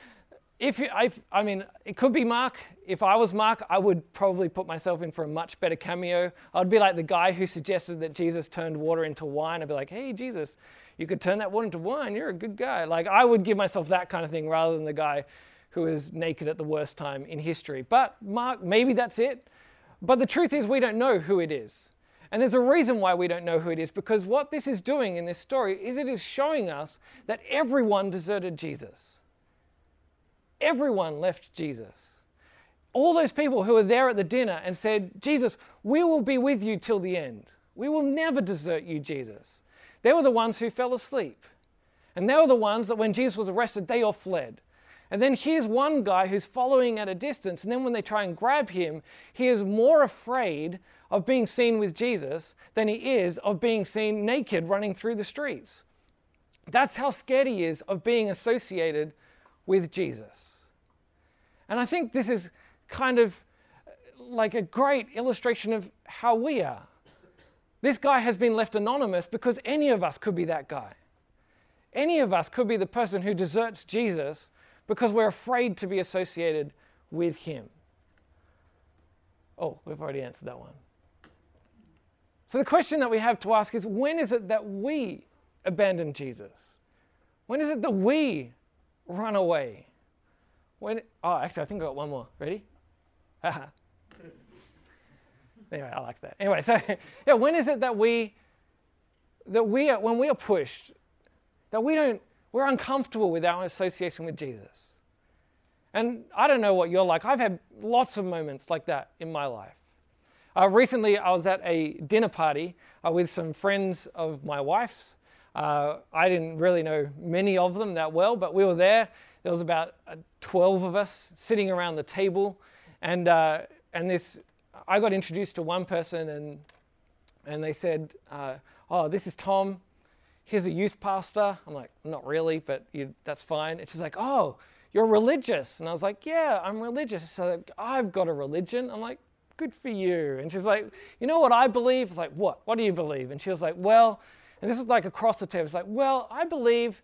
if 0.59 0.79
you, 0.79 0.89
I, 0.93 1.11
I 1.31 1.43
mean, 1.43 1.65
it 1.85 1.97
could 1.97 2.13
be 2.13 2.25
Mark. 2.25 2.59
If 2.87 3.03
I 3.03 3.17
was 3.17 3.35
Mark, 3.35 3.65
I 3.69 3.79
would 3.79 4.13
probably 4.13 4.49
put 4.49 4.67
myself 4.67 5.03
in 5.03 5.13
for 5.13 5.25
a 5.25 5.29
much 5.29 5.61
better 5.61 5.77
cameo. 5.77 6.33
I'd 6.55 6.71
be 6.71 6.79
like 6.79 6.97
the 6.97 7.03
guy 7.03 7.33
who 7.33 7.47
suggested 7.47 8.01
that 8.01 8.15
Jesus 8.15 8.49
turned 8.49 8.77
water 8.77 9.05
into 9.05 9.27
wine. 9.27 9.61
I'd 9.61 9.69
be 9.69 9.75
like, 9.75 9.91
hey, 9.91 10.13
Jesus, 10.13 10.57
you 10.97 11.07
could 11.07 11.21
turn 11.21 11.39
that 11.39 11.53
water 11.53 11.67
into 11.67 11.79
wine. 11.79 12.15
You're 12.15 12.31
a 12.31 12.35
good 12.35 12.57
guy. 12.57 12.85
Like, 12.85 13.07
I 13.07 13.25
would 13.25 13.43
give 13.43 13.57
myself 13.57 13.89
that 13.89 14.09
kind 14.09 14.25
of 14.25 14.31
thing 14.31 14.49
rather 14.49 14.77
than 14.77 14.87
the 14.87 14.93
guy 14.95 15.25
who 15.71 15.87
is 15.87 16.13
naked 16.13 16.49
at 16.49 16.57
the 16.57 16.65
worst 16.65 16.97
time 16.97 17.27
in 17.27 17.39
history. 17.39 17.83
But 17.83 18.17
Mark, 18.23 18.63
maybe 18.63 18.95
that's 18.95 19.19
it. 19.19 19.49
But 20.01 20.19
the 20.19 20.27
truth 20.27 20.55
is, 20.55 20.67
we 20.67 20.81
don't 20.81 20.97
know 20.97 21.19
who 21.19 21.41
it 21.41 21.53
is. 21.53 21.91
And 22.33 22.41
there's 22.41 22.55
a 22.55 22.61
reason 22.61 22.99
why 22.99 23.15
we 23.15 23.29
don't 23.29 23.45
know 23.45 23.61
who 23.61 23.71
it 23.71 23.79
is, 23.79 23.91
because 23.91 24.25
what 24.25 24.51
this 24.51 24.67
is 24.67 24.81
doing 24.81 25.17
in 25.17 25.27
this 25.27 25.39
story 25.39 25.77
is 25.87 25.97
it 25.97 26.09
is 26.09 26.23
showing 26.23 26.71
us 26.71 26.99
that 27.27 27.41
everyone 27.51 28.11
deserted 28.11 28.57
Jesus. 28.57 29.16
Everyone 30.61 31.21
left 31.21 31.55
Jesus. 31.55 32.13
All 32.93 33.13
those 33.15 33.33
people 33.33 33.65
who 33.65 33.75
were 33.75 33.83
there 33.83 34.09
at 34.09 34.17
the 34.17 34.25
dinner 34.25 34.61
and 34.65 34.77
said, 34.77 35.11
Jesus, 35.21 35.57
we 35.83 36.03
will 36.03 36.23
be 36.23 36.39
with 36.39 36.63
you 36.63 36.79
till 36.79 36.99
the 36.99 37.17
end. 37.17 37.47
We 37.75 37.89
will 37.89 38.03
never 38.03 38.41
desert 38.41 38.85
you, 38.85 38.99
Jesus. 38.99 39.61
They 40.03 40.13
were 40.13 40.23
the 40.23 40.31
ones 40.31 40.59
who 40.59 40.71
fell 40.71 40.95
asleep. 40.95 41.45
And 42.15 42.29
they 42.29 42.35
were 42.35 42.47
the 42.47 42.55
ones 42.55 42.89
that 42.89 42.97
when 42.97 43.13
Jesus 43.13 43.37
was 43.37 43.49
arrested, 43.49 43.87
they 43.87 44.03
all 44.03 44.15
fled. 44.15 44.63
And 45.11 45.23
then 45.23 45.35
here's 45.35 45.67
one 45.67 46.03
guy 46.03 46.27
who's 46.27 46.47
following 46.47 46.99
at 46.99 47.09
a 47.09 47.15
distance. 47.15 47.63
And 47.63 47.71
then 47.71 47.85
when 47.85 47.93
they 47.93 48.03
try 48.03 48.25
and 48.25 48.37
grab 48.37 48.71
him, 48.71 49.03
he 49.33 49.49
is 49.49 49.63
more 49.63 50.03
afraid 50.03 50.81
of 51.11 51.27
being 51.27 51.47
seen 51.47 51.79
with 51.79 51.95
Jesus 51.95 52.55
than 52.75 52.89
he 52.89 52.95
is 52.95 53.39
of 53.39 53.61
being 53.61 53.85
seen 53.85 54.25
naked 54.25 54.69
running 54.69 54.95
through 54.95 55.15
the 55.15 55.25
streets. 55.25 55.83
That's 56.69 56.97
how 56.97 57.11
scared 57.11 57.47
he 57.47 57.65
is 57.65 57.83
of 57.83 58.03
being 58.03 58.31
associated 58.31 59.13
with 59.67 59.91
Jesus. 59.91 60.57
And 61.69 61.79
I 61.81 61.87
think 61.87 62.13
this 62.13 62.29
is 62.29 62.49
kind 62.89 63.19
of 63.19 63.35
uh, 63.87 63.91
like 64.19 64.55
a 64.55 64.63
great 64.63 65.09
illustration 65.15 65.73
of 65.73 65.91
how 66.05 66.35
we 66.35 66.63
are. 66.63 66.87
This 67.83 67.99
guy 67.99 68.21
has 68.21 68.37
been 68.37 68.55
left 68.55 68.75
anonymous 68.75 69.27
because 69.27 69.59
any 69.65 69.91
of 69.91 70.03
us 70.03 70.19
could 70.19 70.35
be 70.35 70.45
that 70.47 70.69
guy. 70.69 70.95
Any 71.93 72.21
of 72.21 72.33
us 72.33 72.49
could 72.49 72.69
be 72.69 72.77
the 72.77 72.87
person 72.87 73.23
who 73.23 73.35
deserts 73.35 73.85
Jesus 73.85 74.49
because 74.87 75.13
we're 75.13 75.27
afraid 75.27 75.77
to 75.79 75.87
be 75.87 75.99
associated 75.99 76.73
with 77.11 77.37
him. 77.37 77.69
Oh, 79.59 79.81
we've 79.85 80.01
already 80.01 80.23
answered 80.23 80.47
that 80.47 80.59
one. 80.59 80.73
So 82.49 82.59
the 82.59 82.65
question 82.65 83.01
that 83.01 83.11
we 83.11 83.19
have 83.19 83.41
to 83.41 83.55
ask 83.55 83.75
is 83.75 83.85
when 83.87 84.19
is 84.19 84.33
it 84.33 84.49
that 84.49 84.69
we 84.69 85.27
abandon 85.65 86.13
Jesus? 86.13 86.53
When 87.47 87.61
is 87.61 87.69
it 87.69 87.83
that 87.83 87.93
we 87.93 88.53
run 89.09 89.37
away? 89.37 89.87
When 90.79 91.01
oh 91.25 91.39
actually 91.39 91.63
I 91.63 91.67
think 91.67 91.83
I 91.83 91.87
got 91.87 91.97
one 91.97 92.11
more. 92.11 92.29
Ready? 92.39 92.65
anyway, 95.73 95.93
I 95.95 96.01
like 96.01 96.21
that. 96.21 96.37
Anyway, 96.39 96.63
so 96.63 96.79
yeah, 97.27 97.35
when 97.35 97.55
is 97.55 97.69
it 97.69 97.81
that 97.81 97.97
we 97.97 98.35
that 99.47 99.67
we 99.67 99.91
are, 99.91 100.01
when 100.01 100.19
we 100.19 100.29
are 100.29 100.35
pushed, 100.35 100.93
that 101.71 101.83
we 101.83 101.95
don't 101.95 102.21
we're 102.53 102.67
uncomfortable 102.67 103.31
with 103.31 103.45
our 103.45 103.65
association 103.65 104.25
with 104.25 104.37
Jesus? 104.37 104.71
And 105.95 106.25
I 106.37 106.47
don't 106.47 106.61
know 106.61 106.75
what 106.75 106.91
you're 106.91 107.05
like. 107.05 107.25
I've 107.25 107.41
had 107.41 107.59
lots 107.81 108.19
of 108.19 108.25
moments 108.25 108.67
like 108.69 108.85
that 108.87 109.13
in 109.19 109.33
my 109.33 109.47
life. 109.47 109.73
Uh, 110.55 110.69
recently, 110.69 111.19
I 111.19 111.31
was 111.31 111.47
at 111.47 111.61
a 111.65 111.95
dinner 111.95 112.29
party 112.29 112.77
uh, 113.05 113.11
with 113.11 113.31
some 113.31 113.53
friends 113.53 114.07
of 114.15 114.45
my 114.45 114.61
wife's. 114.61 115.16
Uh, 115.57 116.01
I 116.13 116.29
didn't 116.29 116.59
really 116.59 116.83
know 116.83 117.09
many 117.19 117.57
of 117.57 117.75
them 117.75 117.95
that 117.95 118.13
well, 118.13 118.37
but 118.37 118.53
we 118.53 118.65
were 118.65 118.75
there. 118.75 119.09
There 119.43 119.51
was 119.51 119.63
about 119.63 119.95
uh, 120.07 120.17
12 120.43 120.83
of 120.83 120.95
us 120.95 121.29
sitting 121.39 121.71
around 121.71 121.97
the 121.97 122.03
table, 122.03 122.61
and 123.01 123.27
uh, 123.27 123.63
and 123.95 124.11
this 124.11 124.39
I 124.87 125.01
got 125.01 125.13
introduced 125.13 125.55
to 125.55 125.63
one 125.63 125.87
person, 125.87 126.29
and 126.29 126.59
and 127.47 127.65
they 127.65 127.73
said, 127.73 128.11
uh, 128.31 128.57
"Oh, 128.91 129.09
this 129.09 129.27
is 129.27 129.35
Tom. 129.35 129.81
He's 130.45 130.67
a 130.67 130.71
youth 130.71 131.01
pastor." 131.01 131.59
I'm 131.67 131.73
like, 131.75 131.91
"Not 132.05 132.27
really, 132.27 132.59
but 132.59 132.85
you, 132.93 133.15
that's 133.25 133.43
fine." 133.43 133.81
It's 133.81 133.93
just 133.93 134.03
like, 134.03 134.17
"Oh." 134.19 134.57
you're 134.97 135.07
religious. 135.07 135.79
And 135.79 135.91
I 135.91 135.93
was 135.93 136.01
like, 136.01 136.25
yeah, 136.25 136.59
I'm 136.65 136.81
religious. 136.81 137.31
So 137.31 137.63
I've 137.77 138.13
got 138.13 138.29
a 138.29 138.33
religion. 138.33 138.91
I'm 138.91 139.03
like, 139.03 139.19
good 139.59 139.75
for 139.75 139.91
you. 139.91 140.39
And 140.39 140.51
she's 140.51 140.65
like, 140.65 140.91
you 141.21 141.27
know 141.27 141.39
what 141.39 141.53
I 141.53 141.67
believe? 141.67 142.17
Like, 142.17 142.31
what? 142.31 142.61
What 142.65 142.79
do 142.79 142.83
you 142.83 142.95
believe? 142.95 143.31
And 143.31 143.41
she 143.41 143.51
was 143.51 143.61
like, 143.61 143.75
well, 143.77 144.21
and 144.61 144.71
this 144.71 144.79
is 144.79 144.87
like 144.87 145.05
across 145.05 145.39
the 145.39 145.47
table. 145.47 145.65
It's 145.65 145.75
like, 145.75 145.85
well, 145.87 146.29
I 146.31 146.45
believe 146.45 147.03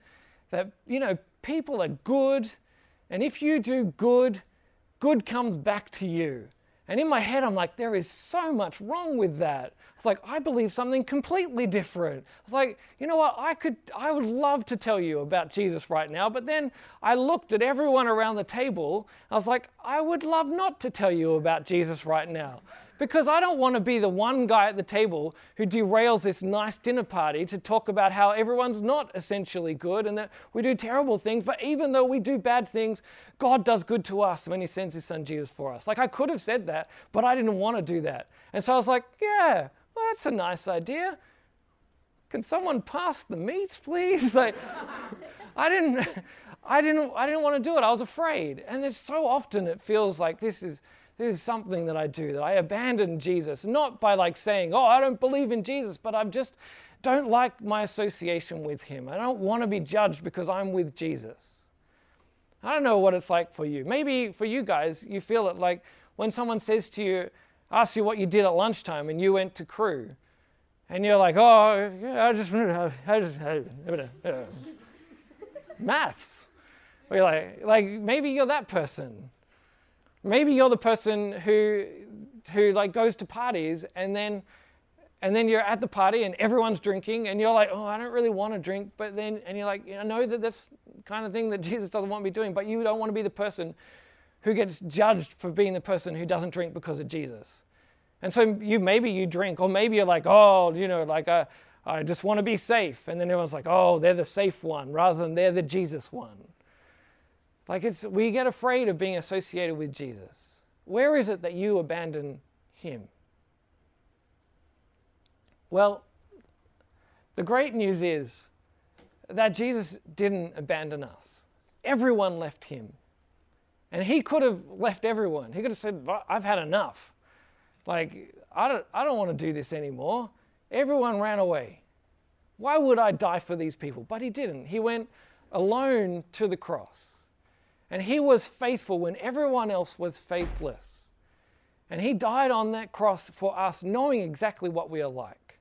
that, 0.51 0.71
you 0.87 1.01
know, 1.01 1.19
people 1.43 1.83
are 1.83 1.89
good, 1.89 2.51
and 3.11 3.23
if 3.23 3.43
you 3.43 3.59
do 3.59 3.93
good, 3.97 4.43
good 5.01 5.27
comes 5.27 5.57
back 5.57 5.91
to 5.91 6.07
you. 6.07 6.49
And 6.89 6.99
in 6.99 7.09
my 7.09 7.21
head, 7.21 7.45
I'm 7.45 7.55
like, 7.55 7.77
there 7.77 7.95
is 7.95 8.11
so 8.11 8.53
much 8.53 8.81
wrong 8.81 9.17
with 9.17 9.39
that. 9.39 9.73
It's 9.97 10.05
like, 10.05 10.19
I 10.25 10.41
believe 10.41 10.73
something 10.73 11.05
completely 11.05 11.67
different. 11.67 12.25
It's 12.45 12.53
like, 12.53 12.79
you 12.99 13.07
know 13.07 13.17
what? 13.17 13.37
I 13.39 13.55
could, 13.55 13.77
I 13.97 14.11
would 14.11 14.27
love 14.27 14.67
to 14.67 14.77
tell 14.77 15.01
you 15.01 15.21
about 15.21 15.51
Jesus 15.53 15.89
right 15.91 16.11
now. 16.11 16.29
But 16.29 16.45
then 16.45 16.73
I 17.03 17.15
looked 17.15 17.53
at 17.53 17.63
everyone 17.63 18.09
around 18.09 18.35
the 18.35 18.45
table. 18.45 19.09
I 19.31 19.37
was 19.37 19.47
like, 19.47 19.69
I 19.85 20.01
would 20.01 20.25
love 20.25 20.49
not 20.49 20.81
to 20.81 20.91
tell 20.91 21.13
you 21.13 21.35
about 21.35 21.65
Jesus 21.65 22.05
right 22.05 22.29
now 22.29 22.63
because 23.03 23.27
I 23.27 23.41
don't 23.41 23.59
want 23.59 23.75
to 23.75 23.81
be 23.81 23.99
the 23.99 24.09
one 24.09 24.47
guy 24.47 24.69
at 24.69 24.77
the 24.77 24.83
table 24.85 25.35
who 25.57 25.67
derails 25.67 26.23
this 26.23 26.41
nice 26.41 26.77
dinner 26.77 27.03
party 27.03 27.45
to 27.47 27.59
talk 27.59 27.89
about 27.89 28.13
how 28.13 28.31
everyone's 28.31 28.81
not 28.81 29.11
essentially 29.17 29.75
good 29.75 30.07
and 30.07 30.17
that 30.17 30.31
we 30.53 30.63
do 30.63 30.77
terrible 30.77 31.19
things. 31.19 31.43
But 31.43 31.61
even 31.61 31.91
though 31.91 32.05
we 32.05 32.21
do 32.21 32.39
bad 32.39 32.71
things, 32.71 33.03
God 33.41 33.65
does 33.65 33.83
good 33.83 34.05
to 34.05 34.21
us 34.21 34.47
when 34.47 34.61
He 34.61 34.69
sends 34.69 34.95
His 34.95 35.05
Son 35.05 35.25
Jesus 35.25 35.51
for 35.51 35.73
us. 35.75 35.89
Like 35.89 35.99
I 35.99 36.07
could 36.07 36.29
have 36.29 36.41
said 36.41 36.65
that, 36.69 36.89
but 37.11 37.25
I 37.25 37.35
didn't 37.35 37.57
want 37.57 37.77
to 37.77 37.83
do 37.83 38.01
that. 38.03 38.29
And 38.53 38.63
so 38.63 38.73
I 38.73 38.77
was 38.77 38.87
like, 38.87 39.03
yeah, 39.21 39.67
well, 39.97 40.05
that's 40.11 40.27
a 40.27 40.31
nice 40.31 40.69
idea. 40.69 41.19
Can 42.31 42.45
someone 42.45 42.83
pass 42.83 43.25
the 43.25 43.37
meat, 43.37 43.81
please? 43.83 44.33
Like, 44.43 44.55
I 45.57 45.69
didn't. 45.69 46.07
I 46.65 46.81
didn't, 46.81 47.11
I 47.17 47.27
didn't 47.27 47.43
want 47.43 47.57
to 47.57 47.69
do 47.69 47.77
it. 47.77 47.83
I 47.83 47.91
was 47.91 48.01
afraid. 48.01 48.63
And 48.69 48.85
there's 48.85 48.97
so 48.97 49.27
often 49.27 49.67
it 49.67 49.83
feels 49.83 50.21
like 50.21 50.39
this 50.39 50.63
is 50.63 50.81
this 51.23 51.37
is 51.37 51.43
something 51.43 51.87
that 51.87 51.97
I 51.97 52.09
do, 52.09 52.33
that 52.33 52.43
I 52.43 52.55
abandon 52.55 53.21
Jesus. 53.21 53.65
Not 53.65 54.01
by 54.01 54.15
like 54.15 54.37
saying, 54.37 54.75
oh, 54.75 54.85
I 54.85 55.01
don't 55.01 55.21
believe 55.21 55.53
in 55.53 55.63
Jesus, 55.63 55.97
but 55.97 56.15
I 56.17 56.25
just 56.25 56.57
don't 57.03 57.29
like 57.29 57.63
my 57.63 57.83
association 57.83 58.65
with 58.65 58.83
him. 58.83 59.09
I 59.09 59.17
don't 59.17 59.39
want 59.39 59.63
to 59.63 59.69
be 59.69 59.79
judged 59.79 60.25
because 60.25 60.49
I'm 60.49 60.73
with 60.73 60.97
Jesus. 60.97 61.37
I 62.63 62.73
don't 62.73 62.83
know 62.83 62.99
what 62.99 63.15
it's 63.15 63.31
like 63.31 63.55
for 63.55 63.65
you. 63.65 63.85
Maybe 63.85 64.33
for 64.33 64.45
you 64.45 64.63
guys, 64.63 65.05
you 65.07 65.21
feel 65.21 65.49
it 65.49 65.57
like 65.57 65.85
when 66.17 66.33
someone 66.33 66.59
says 66.59 66.89
to 66.91 67.05
you, 67.05 67.31
asks 67.71 67.97
you 67.97 68.03
what 68.03 68.19
you 68.19 68.27
did 68.27 68.45
at 68.45 68.55
lunchtime 68.55 69.09
and 69.09 69.21
you 69.21 69.33
went 69.33 69.55
to 69.57 69.65
crew. 69.65 70.17
And 70.89 71.05
you're 71.05 71.17
like, 71.17 71.37
oh, 71.37 71.93
yeah, 72.03 72.27
I 72.27 72.33
just, 72.33 72.53
I 72.53 73.21
just, 73.21 73.39
maths. 75.79 76.47
Or 77.09 77.17
you're 77.17 77.25
like, 77.25 77.65
like, 77.65 77.87
maybe 77.87 78.31
you're 78.31 78.47
that 78.47 78.67
person. 78.67 79.31
Maybe 80.25 80.55
you're 80.55 80.71
the 80.71 80.77
person 80.77 81.33
who 81.33 81.87
who 82.53 82.73
like 82.73 82.93
goes 82.93 83.15
to 83.17 83.25
parties 83.25 83.85
and 83.95 84.15
then 84.15 84.43
and 85.21 85.35
then 85.35 85.49
you're 85.49 85.61
at 85.61 85.81
the 85.81 85.87
party 85.87 86.25
and 86.25 86.35
everyone's 86.37 86.81
drinking 86.81 87.29
and 87.29 87.41
you're 87.41 87.53
like, 87.53 87.69
oh, 87.73 87.85
I 87.85 87.97
don't 87.97 88.13
really 88.13 88.31
want 88.31 88.55
to 88.55 88.59
drink, 88.59 88.91
but 88.97 89.15
then 89.15 89.41
and 89.47 89.57
you're 89.57 89.67
like, 89.67 89.83
I 89.89 90.03
know 90.03 90.27
that 90.27 90.41
that's 90.41 90.69
kind 91.05 91.25
of 91.25 91.33
thing 91.33 91.51
that 91.51 91.61
Jesus 91.71 91.89
doesn't 91.91 92.09
want 92.09 92.25
me 92.25 92.31
doing, 92.31 92.53
but 92.53 92.67
you 92.67 92.83
don't 92.83 92.99
want 92.99 93.11
to 93.11 93.15
be 93.15 93.23
the 93.23 93.31
person 93.31 93.75
who 94.43 94.55
gets 94.55 94.81
judged 94.81 95.35
for 95.39 95.51
being 95.51 95.73
the 95.73 95.81
person 95.81 96.15
who 96.15 96.27
doesn't 96.27 96.51
drink 96.51 96.75
because 96.75 96.99
of 96.99 97.09
Jesus. 97.09 97.63
And 98.21 98.33
so 98.33 98.57
you 98.61 98.79
maybe 98.79 99.11
you 99.11 99.27
drink, 99.27 99.61
or 99.61 99.69
maybe 99.69 99.97
you're 99.97 100.05
like, 100.05 100.27
oh, 100.27 100.73
you 100.73 100.87
know, 100.87 101.03
like 101.03 101.29
uh, 101.29 101.45
I 101.85 102.03
just 102.05 102.23
want 102.23 102.39
to 102.39 102.43
be 102.43 102.57
safe, 102.57 103.09
and 103.09 103.21
then 103.21 103.29
everyone's 103.29 103.53
like, 103.53 103.67
oh, 103.67 103.99
they're 103.99 104.15
the 104.15 104.25
safe 104.25 104.63
one, 104.63 104.93
rather 104.93 105.21
than 105.21 105.35
they're 105.35 105.53
the 105.53 105.63
Jesus 105.63 106.13
one. 106.13 106.37
Like 107.69 107.85
it's 107.85 108.03
we 108.05 108.31
get 108.31 108.47
afraid 108.47 108.89
of 108.89 108.99
being 108.99 109.17
associated 109.17 109.77
with 109.77 109.93
Jesus. 109.93 110.31
Where 110.85 111.17
is 111.17 111.29
it 111.29 111.43
that 111.43 111.55
you 111.55 111.79
abandon 111.79 112.41
him? 112.73 113.09
Well, 115.71 116.05
the 117.37 117.43
great 117.43 117.75
news 117.75 118.03
is 118.03 118.31
that 119.29 119.51
Jesus 119.51 119.97
didn't 120.15 120.53
abandon 120.57 121.05
us. 121.05 121.17
Everyone 121.85 122.39
left 122.39 122.65
him. 122.65 122.93
And 123.91 124.03
he 124.03 124.23
could 124.23 124.43
have 124.43 124.61
left 124.69 125.05
everyone. 125.05 125.53
He 125.53 125.61
could 125.61 125.71
have 125.71 125.79
said, 125.79 126.07
I've 126.29 126.45
had 126.45 126.59
enough. 126.59 127.13
Like, 127.87 128.35
I 128.55 128.69
don't, 128.69 128.85
I 128.93 129.05
don't 129.05 129.19
want 129.19 129.37
to 129.37 129.47
do 129.47 129.53
this 129.53 129.73
anymore. 129.73 130.31
Everyone 130.71 131.19
ran 131.21 131.39
away. 131.39 131.81
Why 132.57 132.79
would 132.79 132.99
I 132.99 133.13
die 133.13 133.41
for 133.41 133.57
these 133.57 133.77
people? 133.77 134.05
But 134.09 134.23
he 134.23 134.31
didn't. 134.31 134.67
He 134.67 134.79
went 134.79 135.09
alone 135.53 136.25
to 136.33 136.49
the 136.49 136.57
cross. 136.57 137.12
And 137.93 138.01
he 138.01 138.19
was 138.19 138.45
faithful 138.45 138.99
when 138.99 139.17
everyone 139.17 139.71
else 139.71 139.99
was 139.99 140.17
faithless. 140.17 141.03
And 141.91 142.01
he 142.01 142.15
died 142.15 142.51
on 142.51 142.73
that 142.73 142.91
cross 142.91 143.31
for 143.31 143.57
us, 143.57 143.83
knowing 143.83 144.23
exactly 144.23 144.71
what 144.71 144.89
we 144.89 145.03
are 145.03 145.11
like. 145.11 145.59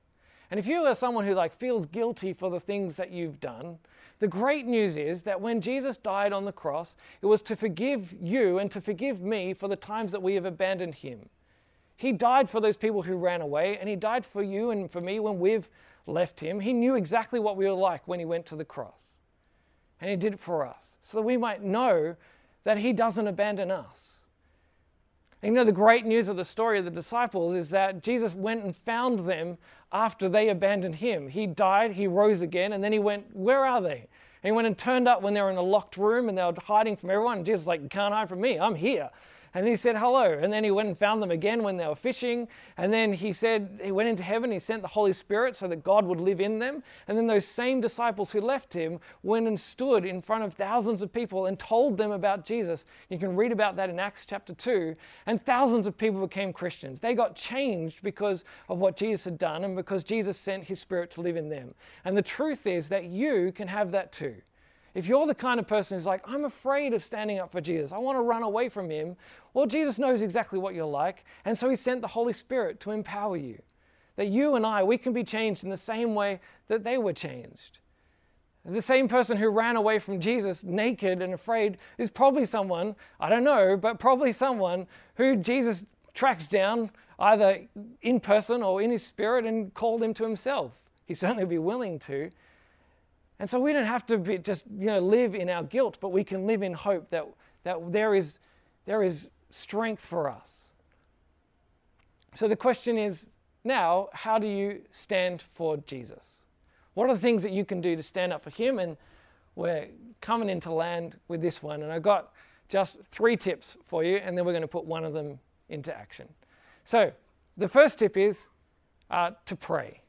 And 0.50 0.58
if 0.58 0.66
you 0.66 0.82
are 0.86 0.94
someone 0.94 1.26
who 1.26 1.34
like 1.34 1.58
feels 1.58 1.84
guilty 1.84 2.32
for 2.32 2.50
the 2.50 2.58
things 2.58 2.96
that 2.96 3.10
you've 3.10 3.38
done, 3.38 3.80
the 4.18 4.28
great 4.28 4.64
news 4.64 4.96
is 4.96 5.22
that 5.22 5.42
when 5.42 5.60
Jesus 5.60 5.98
died 5.98 6.32
on 6.32 6.46
the 6.46 6.52
cross, 6.52 6.94
it 7.20 7.26
was 7.26 7.42
to 7.42 7.54
forgive 7.54 8.14
you 8.18 8.58
and 8.58 8.70
to 8.70 8.80
forgive 8.80 9.20
me 9.20 9.52
for 9.52 9.68
the 9.68 9.76
times 9.76 10.10
that 10.12 10.22
we 10.22 10.34
have 10.34 10.46
abandoned 10.46 10.94
him. 10.94 11.28
He 11.96 12.12
died 12.12 12.48
for 12.48 12.62
those 12.62 12.78
people 12.78 13.02
who 13.02 13.16
ran 13.16 13.42
away, 13.42 13.76
and 13.76 13.90
he 13.90 13.96
died 13.96 14.24
for 14.24 14.42
you 14.42 14.70
and 14.70 14.90
for 14.90 15.02
me 15.02 15.20
when 15.20 15.38
we've 15.38 15.68
left 16.06 16.40
him. 16.40 16.60
He 16.60 16.72
knew 16.72 16.94
exactly 16.94 17.40
what 17.40 17.58
we 17.58 17.66
were 17.66 17.74
like 17.74 18.08
when 18.08 18.20
he 18.20 18.24
went 18.24 18.46
to 18.46 18.56
the 18.56 18.64
cross. 18.64 19.12
And 20.00 20.08
he 20.08 20.16
did 20.16 20.32
it 20.32 20.40
for 20.40 20.66
us 20.66 20.91
so 21.02 21.18
that 21.18 21.22
we 21.22 21.36
might 21.36 21.62
know 21.62 22.16
that 22.64 22.78
He 22.78 22.92
doesn't 22.92 23.26
abandon 23.26 23.70
us. 23.70 24.20
And 25.42 25.52
you 25.52 25.56
know, 25.56 25.64
the 25.64 25.72
great 25.72 26.06
news 26.06 26.28
of 26.28 26.36
the 26.36 26.44
story 26.44 26.78
of 26.78 26.84
the 26.84 26.90
disciples 26.90 27.56
is 27.56 27.68
that 27.70 28.02
Jesus 28.02 28.32
went 28.32 28.64
and 28.64 28.76
found 28.76 29.28
them 29.28 29.58
after 29.92 30.28
they 30.28 30.48
abandoned 30.48 30.96
Him. 30.96 31.28
He 31.28 31.46
died, 31.46 31.92
He 31.92 32.06
rose 32.06 32.40
again, 32.40 32.72
and 32.72 32.82
then 32.82 32.92
He 32.92 33.00
went, 33.00 33.34
Where 33.34 33.64
are 33.66 33.80
they? 33.80 34.06
And 34.42 34.50
He 34.50 34.52
went 34.52 34.66
and 34.66 34.78
turned 34.78 35.08
up 35.08 35.22
when 35.22 35.34
they 35.34 35.40
were 35.40 35.50
in 35.50 35.56
a 35.56 35.62
locked 35.62 35.96
room 35.96 36.28
and 36.28 36.38
they 36.38 36.42
were 36.42 36.54
hiding 36.62 36.96
from 36.96 37.10
everyone. 37.10 37.38
And 37.38 37.46
Jesus 37.46 37.66
like, 37.66 37.82
You 37.82 37.88
can't 37.88 38.14
hide 38.14 38.28
from 38.28 38.40
me, 38.40 38.58
I'm 38.58 38.76
here. 38.76 39.10
And 39.54 39.68
he 39.68 39.76
said 39.76 39.98
hello. 39.98 40.38
And 40.40 40.52
then 40.52 40.64
he 40.64 40.70
went 40.70 40.88
and 40.88 40.98
found 40.98 41.22
them 41.22 41.30
again 41.30 41.62
when 41.62 41.76
they 41.76 41.86
were 41.86 41.94
fishing. 41.94 42.48
And 42.76 42.92
then 42.92 43.12
he 43.12 43.32
said 43.32 43.80
he 43.82 43.92
went 43.92 44.08
into 44.08 44.22
heaven. 44.22 44.50
He 44.50 44.58
sent 44.58 44.80
the 44.80 44.88
Holy 44.88 45.12
Spirit 45.12 45.56
so 45.56 45.68
that 45.68 45.84
God 45.84 46.06
would 46.06 46.20
live 46.20 46.40
in 46.40 46.58
them. 46.58 46.82
And 47.06 47.18
then 47.18 47.26
those 47.26 47.46
same 47.46 47.80
disciples 47.80 48.32
who 48.32 48.40
left 48.40 48.72
him 48.72 48.98
went 49.22 49.46
and 49.46 49.60
stood 49.60 50.06
in 50.06 50.22
front 50.22 50.44
of 50.44 50.54
thousands 50.54 51.02
of 51.02 51.12
people 51.12 51.46
and 51.46 51.58
told 51.58 51.98
them 51.98 52.12
about 52.12 52.46
Jesus. 52.46 52.86
You 53.10 53.18
can 53.18 53.36
read 53.36 53.52
about 53.52 53.76
that 53.76 53.90
in 53.90 54.00
Acts 54.00 54.24
chapter 54.26 54.54
2. 54.54 54.96
And 55.26 55.44
thousands 55.44 55.86
of 55.86 55.98
people 55.98 56.26
became 56.26 56.52
Christians. 56.52 57.00
They 57.00 57.14
got 57.14 57.36
changed 57.36 58.02
because 58.02 58.44
of 58.70 58.78
what 58.78 58.96
Jesus 58.96 59.24
had 59.24 59.38
done 59.38 59.64
and 59.64 59.76
because 59.76 60.02
Jesus 60.02 60.38
sent 60.38 60.64
his 60.64 60.80
Spirit 60.80 61.10
to 61.12 61.20
live 61.20 61.36
in 61.36 61.50
them. 61.50 61.74
And 62.04 62.16
the 62.16 62.22
truth 62.22 62.66
is 62.66 62.88
that 62.88 63.04
you 63.04 63.52
can 63.52 63.68
have 63.68 63.90
that 63.90 64.12
too. 64.12 64.36
If 64.94 65.06
you're 65.06 65.26
the 65.26 65.34
kind 65.34 65.58
of 65.58 65.66
person 65.66 65.96
who's 65.96 66.06
like, 66.06 66.22
I'm 66.26 66.44
afraid 66.44 66.92
of 66.92 67.02
standing 67.02 67.38
up 67.38 67.52
for 67.52 67.60
Jesus, 67.60 67.92
I 67.92 67.98
want 67.98 68.16
to 68.16 68.22
run 68.22 68.42
away 68.42 68.68
from 68.68 68.90
him, 68.90 69.16
well, 69.54 69.66
Jesus 69.66 69.98
knows 69.98 70.20
exactly 70.20 70.58
what 70.58 70.74
you're 70.74 70.84
like, 70.84 71.24
and 71.44 71.58
so 71.58 71.70
he 71.70 71.76
sent 71.76 72.02
the 72.02 72.08
Holy 72.08 72.32
Spirit 72.32 72.80
to 72.80 72.90
empower 72.90 73.36
you. 73.36 73.62
That 74.16 74.28
you 74.28 74.54
and 74.54 74.66
I, 74.66 74.82
we 74.82 74.98
can 74.98 75.14
be 75.14 75.24
changed 75.24 75.64
in 75.64 75.70
the 75.70 75.76
same 75.76 76.14
way 76.14 76.40
that 76.68 76.84
they 76.84 76.98
were 76.98 77.14
changed. 77.14 77.78
The 78.64 78.82
same 78.82 79.08
person 79.08 79.38
who 79.38 79.48
ran 79.48 79.74
away 79.76 79.98
from 79.98 80.20
Jesus 80.20 80.62
naked 80.62 81.20
and 81.20 81.34
afraid 81.34 81.78
is 81.98 82.10
probably 82.10 82.46
someone, 82.46 82.94
I 83.18 83.28
don't 83.28 83.42
know, 83.42 83.76
but 83.76 83.98
probably 83.98 84.32
someone 84.32 84.86
who 85.16 85.36
Jesus 85.36 85.82
tracked 86.14 86.48
down 86.50 86.90
either 87.18 87.62
in 88.02 88.20
person 88.20 88.62
or 88.62 88.80
in 88.80 88.90
his 88.90 89.04
spirit 89.04 89.46
and 89.46 89.74
called 89.74 90.02
him 90.02 90.14
to 90.14 90.22
himself. 90.22 90.72
He 91.04 91.14
certainly 91.14 91.44
would 91.44 91.50
be 91.50 91.58
willing 91.58 91.98
to. 92.00 92.30
And 93.42 93.50
so 93.50 93.58
we 93.58 93.72
don't 93.72 93.86
have 93.86 94.06
to 94.06 94.18
be 94.18 94.38
just 94.38 94.62
you 94.78 94.86
know 94.86 95.00
live 95.00 95.34
in 95.34 95.50
our 95.50 95.64
guilt, 95.64 95.98
but 96.00 96.10
we 96.10 96.22
can 96.22 96.46
live 96.46 96.62
in 96.62 96.74
hope 96.74 97.10
that, 97.10 97.26
that 97.64 97.90
there, 97.90 98.14
is, 98.14 98.38
there 98.86 99.02
is 99.02 99.26
strength 99.50 100.06
for 100.06 100.30
us. 100.30 100.60
So 102.36 102.46
the 102.46 102.54
question 102.54 102.96
is 102.96 103.26
now, 103.64 104.10
how 104.12 104.38
do 104.38 104.46
you 104.46 104.82
stand 104.92 105.42
for 105.54 105.76
Jesus? 105.78 106.22
What 106.94 107.10
are 107.10 107.14
the 107.14 107.20
things 107.20 107.42
that 107.42 107.50
you 107.50 107.64
can 107.64 107.80
do 107.80 107.96
to 107.96 108.02
stand 108.04 108.32
up 108.32 108.44
for 108.44 108.50
him? 108.50 108.78
And 108.78 108.96
we're 109.56 109.88
coming 110.20 110.48
into 110.48 110.72
land 110.72 111.16
with 111.26 111.42
this 111.42 111.64
one. 111.64 111.82
And 111.82 111.90
I've 111.90 112.02
got 112.02 112.30
just 112.68 113.00
three 113.10 113.36
tips 113.36 113.76
for 113.88 114.04
you, 114.04 114.18
and 114.18 114.38
then 114.38 114.44
we're 114.44 114.52
going 114.52 114.62
to 114.62 114.68
put 114.68 114.84
one 114.84 115.04
of 115.04 115.14
them 115.14 115.40
into 115.68 115.92
action. 115.92 116.28
So 116.84 117.10
the 117.56 117.66
first 117.66 117.98
tip 117.98 118.16
is 118.16 118.46
uh, 119.10 119.32
to 119.46 119.56
pray. 119.56 120.01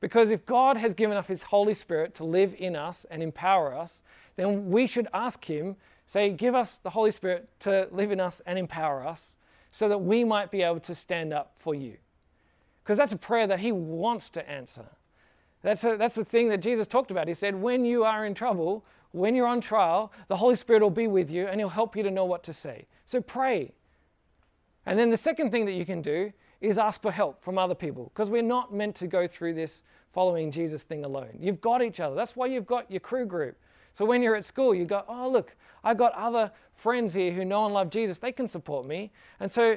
Because 0.00 0.30
if 0.30 0.46
God 0.46 0.76
has 0.76 0.94
given 0.94 1.16
us 1.16 1.26
His 1.26 1.42
Holy 1.42 1.74
Spirit 1.74 2.14
to 2.16 2.24
live 2.24 2.54
in 2.58 2.76
us 2.76 3.04
and 3.10 3.22
empower 3.22 3.74
us, 3.74 4.00
then 4.36 4.70
we 4.70 4.86
should 4.86 5.08
ask 5.12 5.44
Him, 5.44 5.76
say, 6.06 6.30
give 6.30 6.54
us 6.54 6.78
the 6.82 6.90
Holy 6.90 7.10
Spirit 7.10 7.48
to 7.60 7.88
live 7.90 8.12
in 8.12 8.20
us 8.20 8.40
and 8.46 8.58
empower 8.58 9.06
us 9.06 9.36
so 9.72 9.88
that 9.88 9.98
we 9.98 10.24
might 10.24 10.50
be 10.50 10.62
able 10.62 10.80
to 10.80 10.94
stand 10.94 11.32
up 11.32 11.52
for 11.56 11.74
you. 11.74 11.96
Because 12.82 12.96
that's 12.96 13.12
a 13.12 13.18
prayer 13.18 13.46
that 13.46 13.60
He 13.60 13.72
wants 13.72 14.30
to 14.30 14.48
answer. 14.48 14.86
That's, 15.62 15.82
a, 15.84 15.96
that's 15.96 16.14
the 16.14 16.24
thing 16.24 16.48
that 16.48 16.58
Jesus 16.58 16.86
talked 16.86 17.10
about. 17.10 17.28
He 17.28 17.34
said, 17.34 17.56
when 17.56 17.84
you 17.84 18.04
are 18.04 18.24
in 18.24 18.34
trouble, 18.34 18.84
when 19.10 19.34
you're 19.34 19.46
on 19.46 19.60
trial, 19.60 20.12
the 20.28 20.36
Holy 20.36 20.56
Spirit 20.56 20.82
will 20.82 20.90
be 20.90 21.06
with 21.06 21.30
you 21.30 21.46
and 21.46 21.60
He'll 21.60 21.68
help 21.68 21.96
you 21.96 22.02
to 22.02 22.10
know 22.10 22.24
what 22.24 22.44
to 22.44 22.52
say. 22.52 22.86
So 23.06 23.20
pray. 23.20 23.72
And 24.86 24.98
then 24.98 25.10
the 25.10 25.16
second 25.16 25.50
thing 25.50 25.66
that 25.66 25.72
you 25.72 25.84
can 25.84 26.00
do 26.00 26.32
is 26.60 26.78
ask 26.78 27.00
for 27.00 27.12
help 27.12 27.42
from 27.42 27.58
other 27.58 27.74
people 27.74 28.10
because 28.12 28.30
we're 28.30 28.42
not 28.42 28.72
meant 28.72 28.96
to 28.96 29.06
go 29.06 29.26
through 29.28 29.54
this 29.54 29.82
following 30.12 30.50
Jesus 30.50 30.82
thing 30.82 31.04
alone. 31.04 31.38
You've 31.38 31.60
got 31.60 31.82
each 31.82 32.00
other. 32.00 32.16
That's 32.16 32.34
why 32.34 32.46
you've 32.46 32.66
got 32.66 32.90
your 32.90 33.00
crew 33.00 33.26
group. 33.26 33.56
So 33.94 34.04
when 34.04 34.22
you're 34.22 34.36
at 34.36 34.46
school, 34.46 34.74
you 34.74 34.84
go, 34.84 35.04
oh, 35.08 35.28
look, 35.28 35.54
I've 35.84 35.98
got 35.98 36.12
other 36.14 36.50
friends 36.74 37.14
here 37.14 37.32
who 37.32 37.44
know 37.44 37.64
and 37.64 37.74
love 37.74 37.90
Jesus. 37.90 38.18
They 38.18 38.32
can 38.32 38.48
support 38.48 38.86
me. 38.86 39.12
And 39.40 39.50
so 39.50 39.76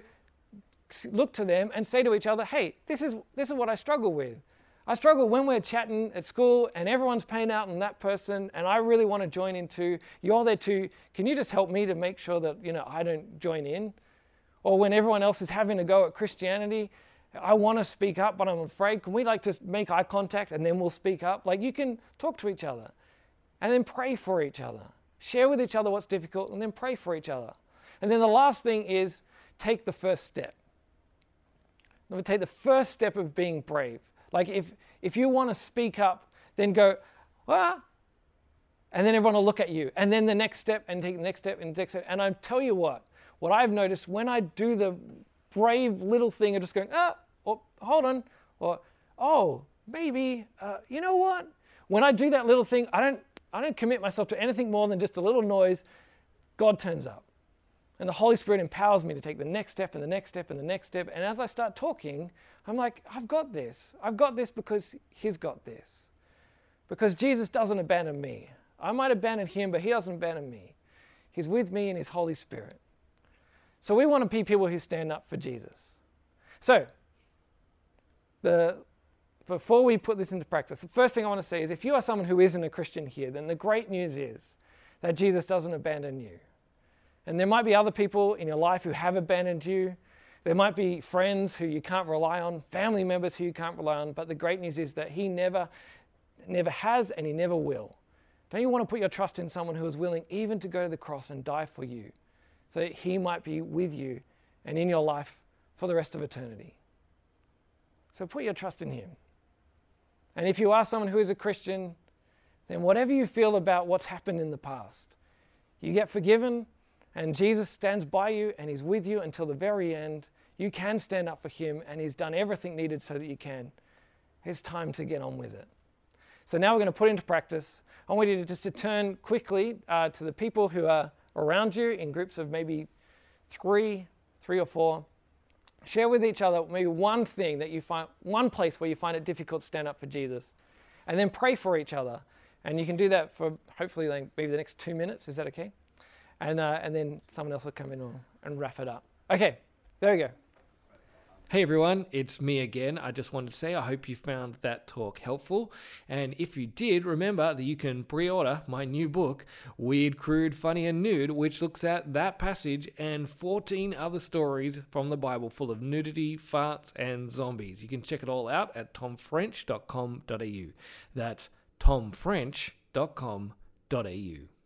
look 1.11 1.33
to 1.33 1.45
them 1.45 1.71
and 1.73 1.87
say 1.87 2.03
to 2.03 2.13
each 2.13 2.27
other, 2.27 2.45
hey, 2.45 2.75
this 2.87 3.01
is, 3.01 3.15
this 3.35 3.49
is 3.49 3.55
what 3.55 3.69
I 3.69 3.75
struggle 3.75 4.13
with. 4.13 4.37
I 4.87 4.95
struggle 4.95 5.29
when 5.29 5.45
we're 5.45 5.59
chatting 5.59 6.11
at 6.15 6.25
school 6.25 6.69
and 6.75 6.89
everyone's 6.89 7.23
paying 7.23 7.51
out 7.51 7.69
on 7.69 7.79
that 7.79 7.99
person 7.99 8.49
and 8.53 8.65
I 8.65 8.77
really 8.77 9.05
want 9.05 9.21
to 9.21 9.27
join 9.27 9.55
in 9.55 9.67
too. 9.67 9.99
You're 10.21 10.43
there 10.43 10.55
too. 10.55 10.89
Can 11.13 11.27
you 11.27 11.35
just 11.35 11.51
help 11.51 11.69
me 11.69 11.85
to 11.85 11.95
make 11.95 12.17
sure 12.17 12.39
that, 12.39 12.57
you 12.63 12.73
know, 12.73 12.83
I 12.87 13.03
don't 13.03 13.39
join 13.39 13.65
in? 13.65 13.93
Or 14.63 14.77
when 14.77 14.93
everyone 14.93 15.23
else 15.23 15.41
is 15.41 15.49
having 15.49 15.79
a 15.79 15.83
go 15.83 16.05
at 16.05 16.13
Christianity, 16.13 16.91
I 17.39 17.53
want 17.53 17.77
to 17.77 17.85
speak 17.85 18.19
up, 18.19 18.37
but 18.37 18.47
I'm 18.47 18.59
afraid. 18.59 19.03
Can 19.03 19.13
we 19.13 19.23
like 19.23 19.41
just 19.43 19.61
make 19.61 19.89
eye 19.89 20.03
contact 20.03 20.51
and 20.51 20.65
then 20.65 20.79
we'll 20.79 20.89
speak 20.89 21.23
up? 21.23 21.45
Like 21.45 21.61
you 21.61 21.71
can 21.71 21.99
talk 22.19 22.37
to 22.39 22.49
each 22.49 22.63
other 22.63 22.91
and 23.61 23.71
then 23.71 23.83
pray 23.83 24.15
for 24.15 24.41
each 24.41 24.59
other. 24.59 24.83
Share 25.17 25.47
with 25.47 25.61
each 25.61 25.75
other 25.75 25.89
what's 25.89 26.05
difficult 26.05 26.51
and 26.51 26.61
then 26.61 26.71
pray 26.71 26.95
for 26.95 27.15
each 27.15 27.29
other. 27.29 27.53
And 28.01 28.11
then 28.11 28.19
the 28.19 28.27
last 28.27 28.63
thing 28.63 28.83
is 28.83 29.21
take 29.59 29.85
the 29.85 29.91
first 29.91 30.25
step. 30.25 30.55
Let 32.09 32.17
me 32.17 32.23
take 32.23 32.41
the 32.41 32.45
first 32.45 32.91
step 32.91 33.15
of 33.15 33.33
being 33.33 33.61
brave. 33.61 34.01
Like 34.31 34.49
if 34.49 34.73
if 35.01 35.15
you 35.15 35.29
want 35.29 35.49
to 35.49 35.55
speak 35.55 35.97
up, 35.99 36.27
then 36.57 36.73
go, 36.73 36.97
ah, 37.47 37.81
and 38.91 39.07
then 39.07 39.15
everyone 39.15 39.33
will 39.33 39.45
look 39.45 39.59
at 39.59 39.69
you. 39.69 39.91
And 39.95 40.11
then 40.11 40.25
the 40.25 40.35
next 40.35 40.59
step, 40.59 40.83
and 40.87 41.01
take 41.01 41.15
the 41.15 41.23
next 41.23 41.39
step, 41.39 41.59
and 41.61 41.73
the 41.73 41.79
next 41.79 41.93
step. 41.93 42.05
And 42.07 42.21
I 42.21 42.31
tell 42.31 42.61
you 42.61 42.75
what, 42.75 43.05
what 43.41 43.51
I've 43.51 43.71
noticed 43.71 44.07
when 44.07 44.29
I 44.29 44.41
do 44.41 44.75
the 44.75 44.95
brave 45.51 45.99
little 45.99 46.29
thing 46.29 46.55
of 46.55 46.61
just 46.61 46.75
going, 46.75 46.89
ah, 46.93 47.15
or 47.43 47.59
hold 47.81 48.05
on, 48.05 48.23
or 48.59 48.79
oh, 49.17 49.63
maybe, 49.87 50.45
uh, 50.61 50.77
you 50.89 51.01
know 51.01 51.15
what? 51.15 51.51
When 51.87 52.03
I 52.03 52.11
do 52.11 52.29
that 52.29 52.45
little 52.45 52.63
thing, 52.63 52.85
I 52.93 53.01
don't, 53.01 53.19
I 53.51 53.59
don't 53.59 53.75
commit 53.75 53.99
myself 53.99 54.27
to 54.29 54.39
anything 54.39 54.69
more 54.69 54.87
than 54.87 54.99
just 54.99 55.17
a 55.17 55.21
little 55.21 55.41
noise. 55.41 55.83
God 56.57 56.77
turns 56.77 57.07
up. 57.07 57.23
And 57.99 58.07
the 58.07 58.13
Holy 58.13 58.35
Spirit 58.35 58.61
empowers 58.61 59.03
me 59.03 59.15
to 59.15 59.21
take 59.21 59.39
the 59.39 59.43
next 59.45 59.71
step 59.71 59.95
and 59.95 60.03
the 60.03 60.07
next 60.07 60.29
step 60.29 60.51
and 60.51 60.59
the 60.59 60.63
next 60.63 60.87
step. 60.87 61.09
And 61.13 61.23
as 61.23 61.39
I 61.39 61.47
start 61.47 61.75
talking, 61.75 62.29
I'm 62.67 62.77
like, 62.77 63.03
I've 63.11 63.27
got 63.27 63.53
this. 63.53 63.79
I've 64.03 64.17
got 64.17 64.35
this 64.35 64.51
because 64.51 64.93
He's 65.09 65.37
got 65.37 65.65
this. 65.65 65.87
Because 66.87 67.15
Jesus 67.15 67.49
doesn't 67.49 67.79
abandon 67.79 68.21
me. 68.21 68.51
I 68.79 68.91
might 68.91 69.09
abandon 69.09 69.47
Him, 69.47 69.71
but 69.71 69.81
He 69.81 69.89
doesn't 69.89 70.13
abandon 70.13 70.51
me. 70.51 70.75
He's 71.31 71.47
with 71.47 71.71
me 71.71 71.89
in 71.89 71.95
His 71.95 72.09
Holy 72.09 72.35
Spirit. 72.35 72.79
So 73.81 73.95
we 73.95 74.05
want 74.05 74.23
to 74.23 74.29
be 74.29 74.43
people 74.43 74.67
who 74.67 74.79
stand 74.79 75.11
up 75.11 75.25
for 75.27 75.37
Jesus. 75.37 75.73
So, 76.59 76.85
the, 78.43 78.77
before 79.47 79.83
we 79.83 79.97
put 79.97 80.17
this 80.17 80.31
into 80.31 80.45
practice, 80.45 80.79
the 80.79 80.87
first 80.87 81.15
thing 81.15 81.25
I 81.25 81.27
want 81.27 81.41
to 81.41 81.47
say 81.47 81.63
is 81.63 81.71
if 81.71 81.83
you 81.83 81.95
are 81.95 82.01
someone 82.01 82.27
who 82.27 82.39
isn't 82.39 82.63
a 82.63 82.69
Christian 82.69 83.07
here, 83.07 83.31
then 83.31 83.47
the 83.47 83.55
great 83.55 83.89
news 83.89 84.15
is 84.15 84.53
that 85.01 85.15
Jesus 85.15 85.45
doesn't 85.45 85.73
abandon 85.73 86.19
you. 86.19 86.39
And 87.25 87.39
there 87.39 87.47
might 87.47 87.65
be 87.65 87.73
other 87.73 87.91
people 87.91 88.35
in 88.35 88.47
your 88.47 88.57
life 88.57 88.83
who 88.83 88.91
have 88.91 89.15
abandoned 89.15 89.65
you. 89.65 89.95
There 90.43 90.55
might 90.55 90.75
be 90.75 91.01
friends 91.01 91.55
who 91.55 91.65
you 91.65 91.81
can't 91.81 92.07
rely 92.07 92.39
on, 92.39 92.61
family 92.71 93.03
members 93.03 93.35
who 93.35 93.43
you 93.43 93.53
can't 93.53 93.77
rely 93.77 93.97
on, 93.97 94.13
but 94.13 94.27
the 94.27 94.35
great 94.35 94.59
news 94.59 94.77
is 94.77 94.93
that 94.93 95.11
He 95.11 95.27
never, 95.27 95.67
never 96.47 96.69
has 96.69 97.09
and 97.11 97.25
He 97.25 97.33
never 97.33 97.55
will. 97.55 97.95
Don't 98.51 98.61
you 98.61 98.69
want 98.69 98.83
to 98.83 98.87
put 98.87 98.99
your 98.99 99.09
trust 99.09 99.39
in 99.39 99.49
someone 99.49 99.75
who 99.75 99.85
is 99.85 99.97
willing 99.97 100.23
even 100.29 100.59
to 100.59 100.67
go 100.67 100.83
to 100.83 100.89
the 100.89 100.97
cross 100.97 101.31
and 101.31 101.43
die 101.43 101.65
for 101.65 101.83
you 101.83 102.11
so 102.73 102.79
that 102.79 102.93
He 102.93 103.17
might 103.17 103.43
be 103.43 103.61
with 103.61 103.93
you 103.93 104.21
and 104.65 104.77
in 104.77 104.89
your 104.89 105.03
life 105.03 105.37
for 105.75 105.87
the 105.87 105.95
rest 105.95 106.15
of 106.15 106.21
eternity? 106.21 106.75
So 108.17 108.25
put 108.25 108.43
your 108.43 108.53
trust 108.53 108.81
in 108.81 108.91
Him. 108.91 109.09
And 110.35 110.47
if 110.47 110.59
you 110.59 110.71
are 110.71 110.85
someone 110.85 111.09
who 111.09 111.19
is 111.19 111.29
a 111.29 111.35
Christian, 111.35 111.95
then 112.67 112.81
whatever 112.83 113.11
you 113.11 113.25
feel 113.25 113.55
about 113.55 113.87
what's 113.87 114.05
happened 114.05 114.39
in 114.39 114.51
the 114.51 114.57
past, 114.57 115.15
you 115.79 115.93
get 115.93 116.09
forgiven 116.09 116.67
and 117.15 117.35
Jesus 117.35 117.69
stands 117.69 118.05
by 118.05 118.29
you 118.29 118.53
and 118.57 118.69
He's 118.69 118.83
with 118.83 119.05
you 119.05 119.21
until 119.21 119.45
the 119.45 119.53
very 119.53 119.93
end. 119.93 120.27
You 120.57 120.71
can 120.71 120.99
stand 120.99 121.27
up 121.27 121.41
for 121.41 121.49
Him 121.49 121.81
and 121.87 121.99
He's 121.99 122.13
done 122.13 122.33
everything 122.33 122.75
needed 122.75 123.03
so 123.03 123.15
that 123.15 123.25
you 123.25 123.37
can. 123.37 123.71
It's 124.45 124.61
time 124.61 124.91
to 124.93 125.05
get 125.05 125.21
on 125.21 125.37
with 125.37 125.53
it. 125.53 125.67
So 126.45 126.57
now 126.57 126.73
we're 126.73 126.79
going 126.79 126.87
to 126.87 126.91
put 126.91 127.09
into 127.09 127.23
practice. 127.23 127.81
I 128.09 128.13
want 128.13 128.29
you 128.29 128.37
to 128.37 128.45
just 128.45 128.63
to 128.63 128.71
turn 128.71 129.15
quickly 129.17 129.77
uh, 129.87 130.09
to 130.09 130.23
the 130.23 130.33
people 130.33 130.69
who 130.69 130.85
are 130.85 131.11
around 131.35 131.75
you 131.75 131.91
in 131.91 132.11
groups 132.11 132.37
of 132.37 132.49
maybe 132.49 132.87
three, 133.49 134.07
three 134.39 134.59
or 134.59 134.65
four. 134.65 135.05
Share 135.83 136.09
with 136.09 136.23
each 136.23 136.41
other 136.41 136.63
maybe 136.69 136.87
one 136.87 137.25
thing 137.25 137.59
that 137.59 137.71
you 137.71 137.81
find, 137.81 138.07
one 138.21 138.49
place 138.49 138.79
where 138.79 138.89
you 138.89 138.95
find 138.95 139.17
it 139.17 139.25
difficult 139.25 139.61
to 139.61 139.67
stand 139.67 139.87
up 139.87 139.99
for 139.99 140.05
Jesus. 140.05 140.43
And 141.07 141.17
then 141.17 141.29
pray 141.29 141.55
for 141.55 141.77
each 141.77 141.93
other. 141.93 142.21
And 142.63 142.79
you 142.79 142.85
can 142.85 142.95
do 142.95 143.09
that 143.09 143.33
for 143.33 143.57
hopefully 143.77 144.07
like 144.07 144.29
maybe 144.37 144.51
the 144.51 144.57
next 144.57 144.77
two 144.77 144.93
minutes. 144.93 145.27
Is 145.27 145.35
that 145.35 145.47
okay? 145.47 145.71
and, 146.41 146.59
uh, 146.59 146.79
and 146.81 146.93
then 146.93 147.21
someone 147.31 147.53
else 147.53 147.63
will 147.63 147.71
come 147.71 147.91
in 147.93 148.01
and 148.43 148.59
wrap 148.59 148.79
it 148.79 148.87
up. 148.87 149.03
Okay, 149.29 149.59
there 149.99 150.11
we 150.11 150.17
go. 150.17 150.29
Hey 151.51 151.63
everyone, 151.63 152.05
it's 152.13 152.39
me 152.39 152.61
again. 152.61 152.97
I 152.97 153.11
just 153.11 153.33
wanted 153.33 153.51
to 153.51 153.57
say 153.57 153.75
I 153.75 153.81
hope 153.81 154.07
you 154.07 154.15
found 154.15 154.55
that 154.61 154.87
talk 154.87 155.19
helpful. 155.19 155.73
And 156.07 156.33
if 156.37 156.55
you 156.55 156.65
did, 156.65 157.05
remember 157.05 157.53
that 157.53 157.61
you 157.61 157.75
can 157.75 158.05
pre 158.05 158.29
order 158.29 158.61
my 158.67 158.85
new 158.85 159.09
book, 159.09 159.45
Weird, 159.77 160.17
Crude, 160.17 160.55
Funny, 160.55 160.87
and 160.87 161.03
Nude, 161.03 161.31
which 161.31 161.61
looks 161.61 161.83
at 161.83 162.13
that 162.13 162.39
passage 162.39 162.87
and 162.97 163.29
14 163.29 163.93
other 163.93 164.19
stories 164.19 164.79
from 164.91 165.09
the 165.09 165.17
Bible 165.17 165.49
full 165.49 165.71
of 165.71 165.81
nudity, 165.81 166.37
farts, 166.37 166.93
and 166.95 167.29
zombies. 167.29 167.83
You 167.83 167.89
can 167.89 168.01
check 168.01 168.23
it 168.23 168.29
all 168.29 168.47
out 168.47 168.71
at 168.73 168.93
tomfrench.com.au. 168.93 170.71
That's 171.13 171.49
tomfrench.com.au. 171.81 174.60